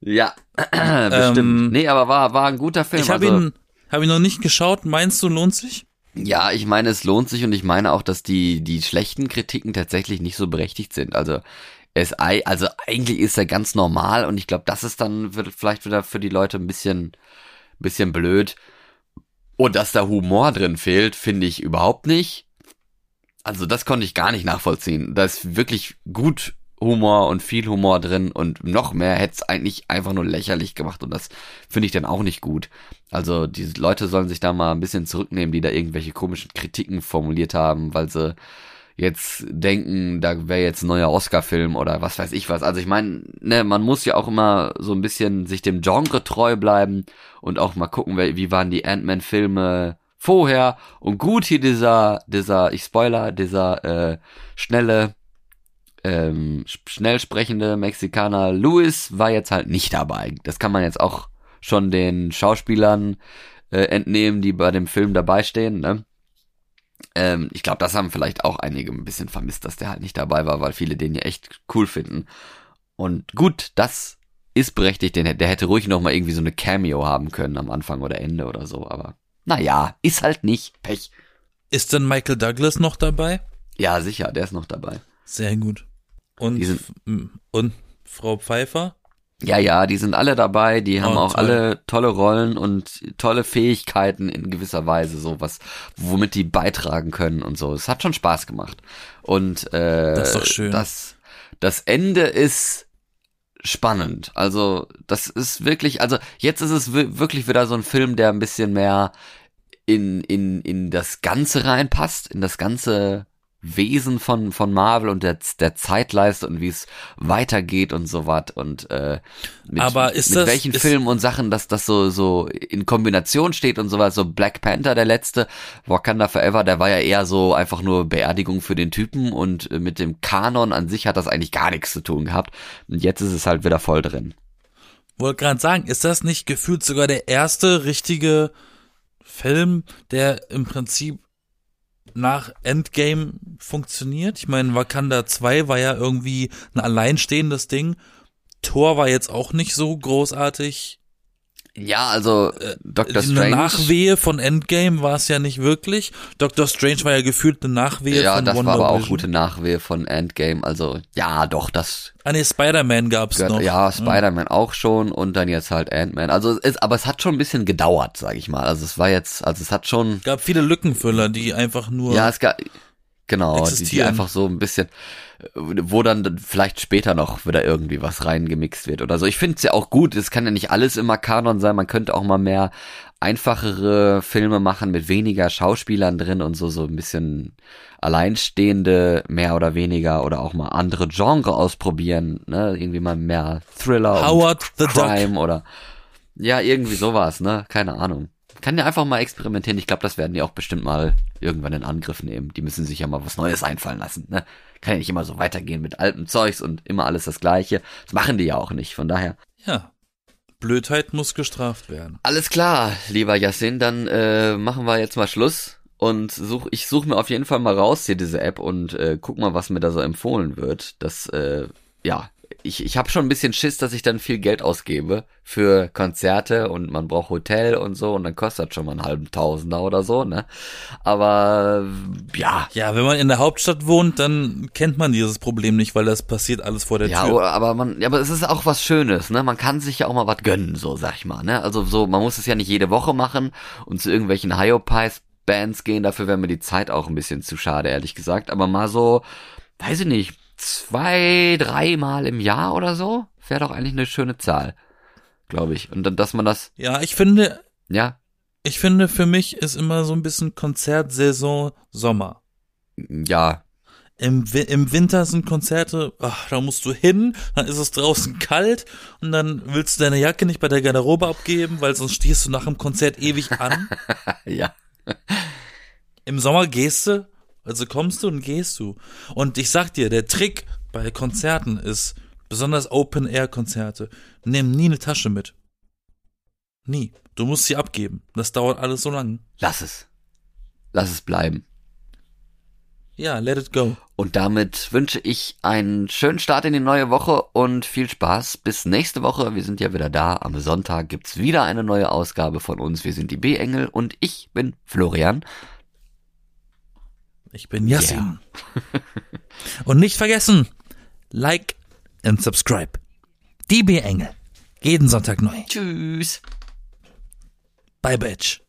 ja, 0.00 0.34
bestimmt. 0.56 1.38
Ähm, 1.38 1.70
nee, 1.70 1.88
aber 1.88 2.06
war, 2.06 2.32
war 2.32 2.46
ein 2.46 2.58
guter 2.58 2.84
Film. 2.84 3.02
Ich 3.02 3.10
habe 3.10 3.26
also, 3.26 3.38
ihn, 3.38 3.52
habe 3.90 4.04
ihn 4.04 4.08
noch 4.08 4.20
nicht 4.20 4.40
geschaut. 4.40 4.84
Meinst 4.84 5.20
du, 5.22 5.28
lohnt 5.28 5.54
sich? 5.56 5.84
Ja, 6.14 6.52
ich 6.52 6.66
meine, 6.66 6.88
es 6.88 7.02
lohnt 7.02 7.28
sich 7.28 7.42
und 7.42 7.52
ich 7.52 7.64
meine 7.64 7.90
auch, 7.90 8.02
dass 8.02 8.22
die, 8.22 8.62
die 8.62 8.82
schlechten 8.82 9.26
Kritiken 9.26 9.72
tatsächlich 9.72 10.20
nicht 10.20 10.36
so 10.36 10.46
berechtigt 10.46 10.92
sind. 10.92 11.16
Also, 11.16 11.40
es, 11.92 12.12
also 12.12 12.68
eigentlich 12.86 13.18
ist 13.18 13.36
er 13.36 13.46
ganz 13.46 13.74
normal 13.74 14.26
und 14.26 14.38
ich 14.38 14.46
glaube, 14.46 14.62
das 14.66 14.84
ist 14.84 15.00
dann 15.00 15.34
wird 15.34 15.52
vielleicht 15.52 15.86
wieder 15.86 16.04
für 16.04 16.20
die 16.20 16.28
Leute 16.28 16.56
ein 16.56 16.68
bisschen, 16.68 17.12
bisschen 17.80 18.12
blöd. 18.12 18.54
Und 19.60 19.76
dass 19.76 19.92
da 19.92 20.08
Humor 20.08 20.52
drin 20.52 20.78
fehlt, 20.78 21.14
finde 21.14 21.46
ich 21.46 21.62
überhaupt 21.62 22.06
nicht. 22.06 22.46
Also, 23.42 23.66
das 23.66 23.84
konnte 23.84 24.06
ich 24.06 24.14
gar 24.14 24.32
nicht 24.32 24.46
nachvollziehen. 24.46 25.14
Da 25.14 25.24
ist 25.24 25.54
wirklich 25.54 25.96
gut 26.10 26.54
Humor 26.80 27.28
und 27.28 27.42
viel 27.42 27.66
Humor 27.66 28.00
drin 28.00 28.32
und 28.32 28.64
noch 28.64 28.94
mehr 28.94 29.16
hätte 29.16 29.34
es 29.34 29.42
eigentlich 29.42 29.84
einfach 29.88 30.14
nur 30.14 30.24
lächerlich 30.24 30.74
gemacht 30.74 31.02
und 31.02 31.10
das 31.12 31.28
finde 31.68 31.84
ich 31.84 31.92
dann 31.92 32.06
auch 32.06 32.22
nicht 32.22 32.40
gut. 32.40 32.70
Also 33.10 33.46
die 33.46 33.66
Leute 33.76 34.08
sollen 34.08 34.30
sich 34.30 34.40
da 34.40 34.54
mal 34.54 34.72
ein 34.72 34.80
bisschen 34.80 35.04
zurücknehmen, 35.04 35.52
die 35.52 35.60
da 35.60 35.68
irgendwelche 35.68 36.12
komischen 36.12 36.50
Kritiken 36.54 37.02
formuliert 37.02 37.52
haben, 37.52 37.92
weil 37.92 38.08
sie 38.08 38.34
jetzt 38.96 39.44
denken, 39.48 40.20
da 40.20 40.48
wäre 40.48 40.62
jetzt 40.62 40.82
ein 40.82 40.88
neuer 40.88 41.10
Oscar-Film 41.10 41.76
oder 41.76 42.02
was 42.02 42.18
weiß 42.18 42.32
ich 42.32 42.48
was. 42.48 42.62
Also 42.62 42.80
ich 42.80 42.86
meine, 42.86 43.22
ne, 43.40 43.64
man 43.64 43.82
muss 43.82 44.04
ja 44.04 44.14
auch 44.14 44.28
immer 44.28 44.74
so 44.78 44.92
ein 44.92 45.00
bisschen 45.00 45.46
sich 45.46 45.62
dem 45.62 45.80
Genre 45.80 46.22
treu 46.22 46.56
bleiben 46.56 47.06
und 47.40 47.58
auch 47.58 47.76
mal 47.76 47.86
gucken, 47.88 48.16
wie 48.18 48.50
waren 48.50 48.70
die 48.70 48.84
Ant-Man-Filme 48.84 49.98
vorher. 50.18 50.76
Und 50.98 51.18
gut 51.18 51.46
hier 51.46 51.60
dieser, 51.60 52.22
dieser, 52.26 52.72
ich 52.72 52.82
spoiler, 52.82 53.32
dieser 53.32 53.84
äh, 53.84 54.18
schnelle 54.54 55.14
ähm, 56.04 56.64
sch- 56.66 56.88
schnell 56.88 57.20
sprechende 57.20 57.76
Mexikaner 57.76 58.52
Louis 58.52 59.16
war 59.18 59.30
jetzt 59.30 59.50
halt 59.50 59.68
nicht 59.68 59.92
dabei. 59.92 60.34
Das 60.44 60.58
kann 60.58 60.72
man 60.72 60.82
jetzt 60.82 61.00
auch 61.00 61.28
schon 61.60 61.90
den 61.90 62.32
Schauspielern 62.32 63.16
äh, 63.70 63.82
entnehmen, 63.84 64.42
die 64.42 64.52
bei 64.52 64.70
dem 64.70 64.86
Film 64.86 65.14
dabei 65.14 65.42
stehen. 65.42 65.80
Ne? 65.80 66.04
Ähm, 67.14 67.48
ich 67.52 67.62
glaube, 67.62 67.78
das 67.78 67.94
haben 67.94 68.10
vielleicht 68.10 68.44
auch 68.44 68.58
einige 68.58 68.92
ein 68.92 69.04
bisschen 69.04 69.28
vermisst, 69.28 69.64
dass 69.64 69.76
der 69.76 69.90
halt 69.90 70.00
nicht 70.00 70.16
dabei 70.16 70.46
war, 70.46 70.60
weil 70.60 70.72
viele 70.72 70.96
den 70.96 71.14
ja 71.14 71.22
echt 71.22 71.60
cool 71.74 71.86
finden. 71.86 72.26
Und 72.96 73.32
gut, 73.34 73.72
das 73.74 74.18
ist 74.54 74.74
berechtigt, 74.74 75.16
den, 75.16 75.38
der 75.38 75.48
hätte 75.48 75.66
ruhig 75.66 75.88
noch 75.88 76.00
mal 76.00 76.12
irgendwie 76.12 76.32
so 76.32 76.40
eine 76.40 76.52
Cameo 76.52 77.04
haben 77.04 77.30
können 77.30 77.56
am 77.56 77.70
Anfang 77.70 78.02
oder 78.02 78.20
Ende 78.20 78.46
oder 78.46 78.66
so, 78.66 78.88
aber 78.88 79.16
naja, 79.44 79.96
ist 80.02 80.22
halt 80.22 80.44
nicht. 80.44 80.80
Pech. 80.82 81.10
Ist 81.70 81.92
denn 81.92 82.06
Michael 82.06 82.36
Douglas 82.36 82.78
noch 82.78 82.96
dabei? 82.96 83.40
Ja, 83.78 84.00
sicher, 84.00 84.32
der 84.32 84.44
ist 84.44 84.52
noch 84.52 84.66
dabei. 84.66 85.00
Sehr 85.24 85.56
gut. 85.56 85.86
Und, 86.38 86.60
und 87.50 87.72
Frau 88.04 88.36
Pfeiffer? 88.38 88.96
Ja, 89.42 89.58
ja, 89.58 89.86
die 89.86 89.96
sind 89.96 90.14
alle 90.14 90.34
dabei, 90.36 90.80
die 90.80 91.00
haben 91.02 91.16
Oh, 91.16 91.20
auch 91.20 91.34
toll. 91.34 91.44
alle 91.44 91.80
tolle 91.86 92.08
Rollen 92.08 92.56
und 92.58 93.16
tolle 93.18 93.42
Fähigkeiten 93.44 94.28
in 94.28 94.50
gewisser 94.50 94.84
Weise, 94.86 95.18
so 95.18 95.40
was, 95.40 95.58
womit 95.96 96.34
die 96.34 96.44
beitragen 96.44 97.10
können 97.10 97.42
und 97.42 97.56
so. 97.56 97.72
Es 97.72 97.88
hat 97.88 98.02
schon 98.02 98.12
Spaß 98.12 98.46
gemacht. 98.46 98.78
Und 99.22 99.72
äh, 99.72 100.14
Das 100.14 100.28
ist 100.28 100.34
doch 100.36 100.44
schön. 100.44 100.70
Das, 100.72 101.14
das 101.58 101.80
Ende 101.80 102.22
ist 102.22 102.86
spannend. 103.62 104.30
Also, 104.34 104.88
das 105.06 105.26
ist 105.26 105.64
wirklich, 105.64 106.00
also 106.00 106.18
jetzt 106.38 106.60
ist 106.60 106.70
es 106.70 106.94
wi- 106.94 107.18
wirklich 107.18 107.48
wieder 107.48 107.66
so 107.66 107.74
ein 107.74 107.82
Film, 107.82 108.16
der 108.16 108.30
ein 108.30 108.38
bisschen 108.38 108.72
mehr 108.72 109.12
in, 109.86 110.20
in, 110.22 110.60
in 110.62 110.90
das 110.90 111.20
Ganze 111.20 111.64
reinpasst, 111.64 112.28
in 112.28 112.40
das 112.40 112.58
ganze 112.58 113.26
Wesen 113.62 114.18
von, 114.18 114.52
von 114.52 114.72
Marvel 114.72 115.10
und 115.10 115.22
der, 115.22 115.38
der 115.58 115.74
Zeitleiste 115.74 116.46
und 116.46 116.60
wie 116.62 116.68
es 116.68 116.86
weitergeht 117.16 117.92
und 117.92 118.06
so 118.06 118.26
was 118.26 118.44
und 118.54 118.90
äh, 118.90 119.20
mit, 119.68 119.82
Aber 119.82 120.14
ist 120.14 120.30
mit 120.30 120.38
das- 120.38 120.46
welchen 120.48 120.72
ist- 120.72 120.80
Filmen 120.80 121.06
und 121.06 121.18
Sachen, 121.20 121.50
dass 121.50 121.68
das 121.68 121.84
so, 121.84 122.08
so 122.08 122.46
in 122.46 122.86
Kombination 122.86 123.52
steht 123.52 123.78
und 123.78 123.90
sowas, 123.90 124.14
so 124.14 124.24
Black 124.24 124.62
Panther, 124.62 124.94
der 124.94 125.04
letzte, 125.04 125.46
Wakanda 125.86 126.28
Forever, 126.28 126.64
der 126.64 126.78
war 126.78 126.88
ja 126.88 127.00
eher 127.00 127.26
so 127.26 127.52
einfach 127.52 127.82
nur 127.82 128.06
Beerdigung 128.08 128.62
für 128.62 128.74
den 128.74 128.90
Typen 128.90 129.30
und 129.32 129.70
äh, 129.70 129.78
mit 129.78 129.98
dem 129.98 130.20
Kanon 130.22 130.72
an 130.72 130.88
sich 130.88 131.06
hat 131.06 131.18
das 131.18 131.28
eigentlich 131.28 131.52
gar 131.52 131.70
nichts 131.70 131.92
zu 131.92 132.00
tun 132.00 132.24
gehabt. 132.24 132.54
Und 132.88 133.02
jetzt 133.02 133.20
ist 133.20 133.32
es 133.32 133.46
halt 133.46 133.62
wieder 133.64 133.78
voll 133.78 134.00
drin. 134.00 134.32
Wollte 135.18 135.44
gerade 135.44 135.60
sagen, 135.60 135.86
ist 135.86 136.02
das 136.04 136.24
nicht 136.24 136.46
gefühlt 136.46 136.82
sogar 136.82 137.06
der 137.06 137.28
erste 137.28 137.84
richtige 137.84 138.52
Film, 139.22 139.84
der 140.10 140.50
im 140.50 140.64
Prinzip 140.64 141.18
nach 142.14 142.52
Endgame 142.62 143.32
funktioniert? 143.58 144.38
Ich 144.38 144.48
meine, 144.48 144.74
Wakanda 144.74 145.26
2 145.26 145.68
war 145.68 145.78
ja 145.78 145.94
irgendwie 145.94 146.50
ein 146.74 146.80
alleinstehendes 146.80 147.68
Ding. 147.68 147.96
Thor 148.62 148.96
war 148.96 149.08
jetzt 149.08 149.30
auch 149.30 149.52
nicht 149.52 149.74
so 149.74 149.96
großartig. 149.96 150.99
Ja, 151.76 152.08
also 152.08 152.52
äh, 152.60 152.76
Doctor 152.82 153.22
Eine 153.22 153.32
Strange. 153.32 153.50
Nachwehe 153.56 154.16
von 154.16 154.38
Endgame 154.38 155.02
war 155.02 155.14
es 155.14 155.28
ja 155.28 155.38
nicht 155.38 155.58
wirklich. 155.62 156.12
Doctor 156.38 156.66
Strange 156.66 157.04
war 157.04 157.12
ja 157.12 157.22
gefühlt 157.22 157.62
eine 157.64 157.72
Nachwehe 157.72 158.22
ja, 158.22 158.36
von 158.36 158.44
das 158.44 158.56
Wonder 158.56 158.78
war 158.78 158.88
aber 158.88 158.90
auch 158.90 159.06
gute 159.08 159.28
Nachwehe 159.28 159.78
von 159.78 160.06
Endgame. 160.06 160.64
Also 160.64 160.98
ja, 161.14 161.46
doch, 161.46 161.70
das 161.70 162.12
Ah 162.24 162.32
nee, 162.32 162.44
Spider-Man 162.44 163.08
gab's 163.08 163.36
gehört, 163.36 163.52
noch. 163.52 163.60
ja, 163.60 163.90
Spider-Man 163.90 164.48
auch 164.48 164.74
schon 164.74 165.10
und 165.12 165.34
dann 165.36 165.48
jetzt 165.48 165.70
halt 165.70 165.92
Ant-Man. 165.92 166.28
Also 166.28 166.58
es, 166.62 166.76
aber 166.76 166.96
es 166.96 167.06
hat 167.06 167.22
schon 167.22 167.34
ein 167.36 167.38
bisschen 167.38 167.64
gedauert, 167.64 168.16
sag 168.16 168.34
ich 168.36 168.48
mal. 168.48 168.64
Also 168.64 168.84
es 168.84 168.98
war 168.98 169.08
jetzt, 169.08 169.46
also 169.46 169.62
es 169.62 169.70
hat 169.70 169.86
schon 169.86 170.20
Gab 170.24 170.40
viele 170.40 170.60
Lückenfüller, 170.60 171.28
die 171.28 171.54
einfach 171.54 171.88
nur 171.88 172.14
Ja, 172.14 172.28
es 172.28 172.38
gab 172.40 172.56
genau, 173.30 173.64
die, 173.64 173.84
die 173.84 174.02
einfach 174.02 174.28
so 174.28 174.46
ein 174.46 174.58
bisschen, 174.58 174.88
äh, 175.38 175.46
wo 175.54 176.02
dann 176.02 176.36
vielleicht 176.38 176.80
später 176.80 177.14
noch 177.14 177.46
wieder 177.46 177.64
irgendwie 177.64 178.02
was 178.02 178.26
reingemixt 178.26 178.88
wird 178.88 179.00
oder 179.00 179.18
so. 179.18 179.24
Ich 179.24 179.38
finde 179.38 179.56
es 179.56 179.62
ja 179.62 179.72
auch 179.72 179.88
gut, 179.88 180.14
es 180.16 180.30
kann 180.30 180.44
ja 180.44 180.50
nicht 180.50 180.70
alles 180.70 180.98
immer 180.98 181.16
Kanon 181.16 181.60
sein, 181.60 181.76
man 181.76 181.86
könnte 181.86 182.14
auch 182.14 182.24
mal 182.24 182.38
mehr 182.38 182.70
einfachere 183.20 184.20
Filme 184.22 184.60
machen 184.60 184.90
mit 184.90 185.08
weniger 185.08 185.48
Schauspielern 185.48 186.18
drin 186.18 186.42
und 186.42 186.56
so, 186.56 186.68
so 186.68 186.84
ein 186.84 186.96
bisschen 186.96 187.52
alleinstehende, 188.00 189.24
mehr 189.28 189.54
oder 189.54 189.74
weniger, 189.74 190.24
oder 190.24 190.40
auch 190.40 190.54
mal 190.54 190.68
andere 190.68 191.06
Genre 191.06 191.54
ausprobieren, 191.54 192.40
ne, 192.46 192.76
irgendwie 192.78 193.00
mal 193.00 193.16
mehr 193.16 193.60
Thriller 193.78 194.26
Howard 194.26 194.64
und 194.78 194.90
the 194.90 194.98
Crime 194.98 195.38
oder, 195.38 195.64
ja, 196.34 196.60
irgendwie 196.60 196.96
sowas, 196.96 197.40
ne, 197.40 197.64
keine 197.68 197.94
Ahnung. 197.94 198.28
Kann 198.60 198.76
ja 198.78 198.84
einfach 198.84 199.04
mal 199.04 199.18
experimentieren. 199.20 199.78
Ich 199.78 199.86
glaube, 199.86 200.02
das 200.02 200.18
werden 200.18 200.34
die 200.34 200.42
auch 200.42 200.50
bestimmt 200.50 200.84
mal 200.84 201.14
irgendwann 201.40 201.72
in 201.72 201.84
Angriff 201.84 202.22
nehmen. 202.22 202.52
Die 202.54 202.62
müssen 202.62 202.84
sich 202.84 202.98
ja 203.00 203.06
mal 203.06 203.24
was 203.24 203.36
Neues 203.36 203.62
einfallen 203.62 203.98
lassen, 203.98 204.26
ne. 204.28 204.44
Kann 204.80 204.94
ja 204.94 204.98
nicht 204.98 205.10
immer 205.10 205.24
so 205.24 205.38
weitergehen 205.38 205.82
mit 205.82 206.00
altem 206.00 206.26
Zeugs 206.26 206.60
und 206.62 206.80
immer 206.84 207.04
alles 207.06 207.24
das 207.24 207.40
Gleiche. 207.40 207.82
Das 208.04 208.14
machen 208.14 208.38
die 208.38 208.44
ja 208.44 208.56
auch 208.56 208.70
nicht. 208.70 208.94
Von 208.94 209.08
daher, 209.08 209.36
Ja. 209.64 209.92
Blödheit 210.58 211.14
muss 211.14 211.34
gestraft 211.34 211.88
werden. 211.88 212.18
alles 212.22 212.50
klar, 212.50 212.92
lieber 213.08 213.34
Yassin, 213.34 213.78
dann 213.78 214.06
äh, 214.08 214.58
machen 214.58 214.84
wir 214.84 214.98
jetzt 214.98 215.16
mal 215.16 215.26
Schluss 215.26 215.78
und 215.96 216.30
such, 216.32 216.66
ich 216.70 216.86
suche 216.86 217.08
mir 217.08 217.16
auf 217.16 217.30
jeden 217.30 217.46
Fall 217.46 217.60
mal 217.60 217.74
raus 217.78 218.04
hier 218.04 218.14
diese 218.14 218.42
App 218.42 218.58
und 218.58 218.92
äh, 218.92 219.16
guck 219.18 219.38
mal, 219.38 219.54
was 219.54 219.70
mir 219.70 219.80
da 219.80 219.90
so 219.90 220.00
empfohlen 220.00 220.58
wird. 220.58 221.02
Das, 221.02 221.26
äh, 221.28 221.66
ja, 222.04 222.28
ich, 222.62 222.84
ich 222.84 222.96
habe 222.96 223.10
schon 223.10 223.24
ein 223.24 223.28
bisschen 223.28 223.52
Schiss, 223.52 223.76
dass 223.78 223.92
ich 223.92 224.02
dann 224.02 224.18
viel 224.18 224.38
Geld 224.38 224.62
ausgebe 224.62 225.24
für 225.42 225.88
Konzerte 225.88 226.68
und 226.70 226.90
man 226.90 227.08
braucht 227.08 227.30
Hotel 227.30 227.74
und 227.76 227.94
so 227.94 228.14
und 228.14 228.24
dann 228.24 228.36
kostet 228.36 228.68
das 228.68 228.74
schon 228.74 228.86
mal 228.86 228.92
einen 228.92 229.02
halben 229.02 229.30
Tausender 229.30 229.82
oder 229.82 230.02
so, 230.02 230.24
ne? 230.24 230.46
Aber 231.04 231.84
ja, 232.34 232.68
Ja, 232.72 232.94
wenn 232.94 233.04
man 233.04 233.18
in 233.18 233.28
der 233.28 233.38
Hauptstadt 233.38 233.86
wohnt, 233.86 234.18
dann 234.18 234.70
kennt 234.74 234.98
man 234.98 235.12
dieses 235.12 235.38
Problem 235.38 235.76
nicht, 235.76 235.94
weil 235.94 236.04
das 236.04 236.22
passiert 236.22 236.60
alles 236.62 236.84
vor 236.84 236.98
der 236.98 237.08
Ja, 237.08 237.24
Tür. 237.24 237.42
aber 237.50 237.74
man, 237.74 238.00
ja, 238.00 238.06
aber 238.08 238.20
es 238.20 238.30
ist 238.30 238.48
auch 238.48 238.66
was 238.66 238.82
Schönes, 238.82 239.30
ne? 239.30 239.42
Man 239.42 239.56
kann 239.56 239.80
sich 239.80 239.98
ja 240.00 240.06
auch 240.06 240.14
mal 240.14 240.26
was 240.26 240.38
gönnen, 240.38 240.76
so 240.76 240.96
sag 240.96 241.16
ich 241.16 241.24
mal, 241.24 241.42
ne? 241.42 241.62
Also 241.62 241.82
so, 241.84 242.06
man 242.06 242.20
muss 242.22 242.38
es 242.38 242.46
ja 242.46 242.54
nicht 242.54 242.68
jede 242.68 242.90
Woche 242.90 243.14
machen 243.14 243.52
und 243.86 244.00
zu 244.00 244.10
irgendwelchen 244.10 244.58
Hyopies 244.58 245.22
Bands 245.46 245.84
gehen, 245.84 246.02
dafür 246.02 246.26
wäre 246.28 246.38
mir 246.38 246.46
die 246.46 246.60
Zeit 246.60 246.90
auch 246.90 247.08
ein 247.08 247.14
bisschen 247.14 247.42
zu 247.42 247.56
schade, 247.56 247.88
ehrlich 247.88 248.14
gesagt. 248.14 248.50
Aber 248.50 248.66
mal 248.68 248.86
so, 248.88 249.22
weiß 249.78 250.00
ich 250.00 250.06
nicht, 250.06 250.34
zwei, 250.60 251.56
dreimal 251.58 252.26
im 252.26 252.40
Jahr 252.40 252.74
oder 252.74 252.94
so, 252.94 253.26
wäre 253.48 253.60
doch 253.60 253.70
eigentlich 253.70 253.92
eine 253.92 254.06
schöne 254.06 254.36
Zahl, 254.38 254.74
glaube 255.48 255.74
ich. 255.74 255.90
Und 255.90 256.02
dann, 256.04 256.16
dass 256.16 256.34
man 256.34 256.44
das, 256.44 256.72
Ja, 256.76 257.00
ich 257.00 257.14
finde, 257.14 257.64
ja, 257.88 258.18
ich 258.62 258.78
finde, 258.78 259.08
für 259.08 259.26
mich 259.26 259.56
ist 259.56 259.76
immer 259.76 260.04
so 260.04 260.12
ein 260.12 260.22
bisschen 260.22 260.54
Konzertsaison 260.54 261.72
Sommer. 261.90 262.42
ja, 262.96 263.64
Im, 264.18 264.44
Im 264.52 264.92
Winter 264.92 265.24
sind 265.24 265.46
Konzerte, 265.46 266.12
ach, 266.18 266.48
da 266.50 266.60
musst 266.60 266.84
du 266.84 266.92
hin, 266.92 267.34
dann 267.54 267.66
ist 267.66 267.78
es 267.78 267.90
draußen 267.90 268.38
kalt 268.38 268.84
und 269.22 269.32
dann 269.32 269.62
willst 269.64 269.98
du 269.98 270.04
deine 270.04 270.18
Jacke 270.18 270.44
nicht 270.44 270.60
bei 270.60 270.68
der 270.68 270.82
Garderobe 270.82 271.26
abgeben, 271.26 271.80
weil 271.80 271.96
sonst 271.96 272.16
stehst 272.16 272.44
du 272.44 272.50
nach 272.50 272.64
dem 272.64 272.76
Konzert 272.76 273.18
ewig 273.18 273.50
an. 273.52 273.88
ja, 274.44 274.74
Im 276.26 276.38
Sommer 276.38 276.66
gehst 276.66 277.06
du, 277.06 277.26
also 277.64 277.86
kommst 277.86 278.22
du 278.22 278.28
und 278.28 278.40
gehst 278.40 278.78
du. 278.78 278.96
Und 279.34 279.58
ich 279.58 279.70
sag 279.70 279.94
dir, 279.94 280.10
der 280.10 280.26
Trick 280.26 280.66
bei 280.92 281.10
Konzerten 281.10 281.78
ist, 281.78 282.14
besonders 282.48 282.90
Open-Air-Konzerte, 282.90 284.08
nimm 284.44 284.70
nie 284.72 284.86
eine 284.86 284.98
Tasche 284.98 285.30
mit. 285.30 285.54
Nie. 286.86 287.12
Du 287.34 287.46
musst 287.46 287.64
sie 287.64 287.76
abgeben. 287.76 288.22
Das 288.34 288.52
dauert 288.52 288.78
alles 288.78 289.02
so 289.02 289.10
lang. 289.10 289.40
lass 289.58 289.80
es. 289.80 290.08
Lass 290.92 291.10
es 291.10 291.20
bleiben. 291.20 291.64
Ja, 293.16 293.38
let 293.38 293.58
it 293.58 293.72
go. 293.72 293.96
Und 294.16 294.34
damit 294.34 294.92
wünsche 294.92 295.20
ich 295.20 295.56
einen 295.60 296.08
schönen 296.08 296.38
Start 296.38 296.64
in 296.64 296.72
die 296.72 296.80
neue 296.80 297.10
Woche 297.10 297.42
und 297.52 297.84
viel 297.84 298.08
Spaß. 298.08 298.56
Bis 298.56 298.86
nächste 298.86 299.22
Woche. 299.22 299.54
Wir 299.54 299.62
sind 299.62 299.78
ja 299.78 299.92
wieder 299.92 300.08
da. 300.08 300.36
Am 300.40 300.58
Sonntag 300.58 301.10
gibt's 301.10 301.36
wieder 301.36 301.62
eine 301.62 301.84
neue 301.84 302.10
Ausgabe 302.10 302.60
von 302.60 302.80
uns. 302.80 303.04
Wir 303.04 303.12
sind 303.12 303.30
die 303.30 303.36
B-Engel 303.36 303.88
und 303.88 304.14
ich 304.20 304.48
bin 304.54 304.74
Florian. 304.84 305.44
Ich 307.52 307.68
bin 307.68 307.88
Yassin. 307.88 308.38
und 309.84 309.98
nicht 309.98 310.16
vergessen, 310.16 310.68
like 311.30 311.76
and 312.24 312.40
subscribe. 312.40 312.92
Die 313.70 313.82
B-Engel. 313.82 314.30
Jeden 314.82 315.08
Sonntag 315.08 315.42
neu. 315.42 315.62
Tschüss. 315.68 316.40
Bye, 318.02 318.16
Bitch. 318.16 318.60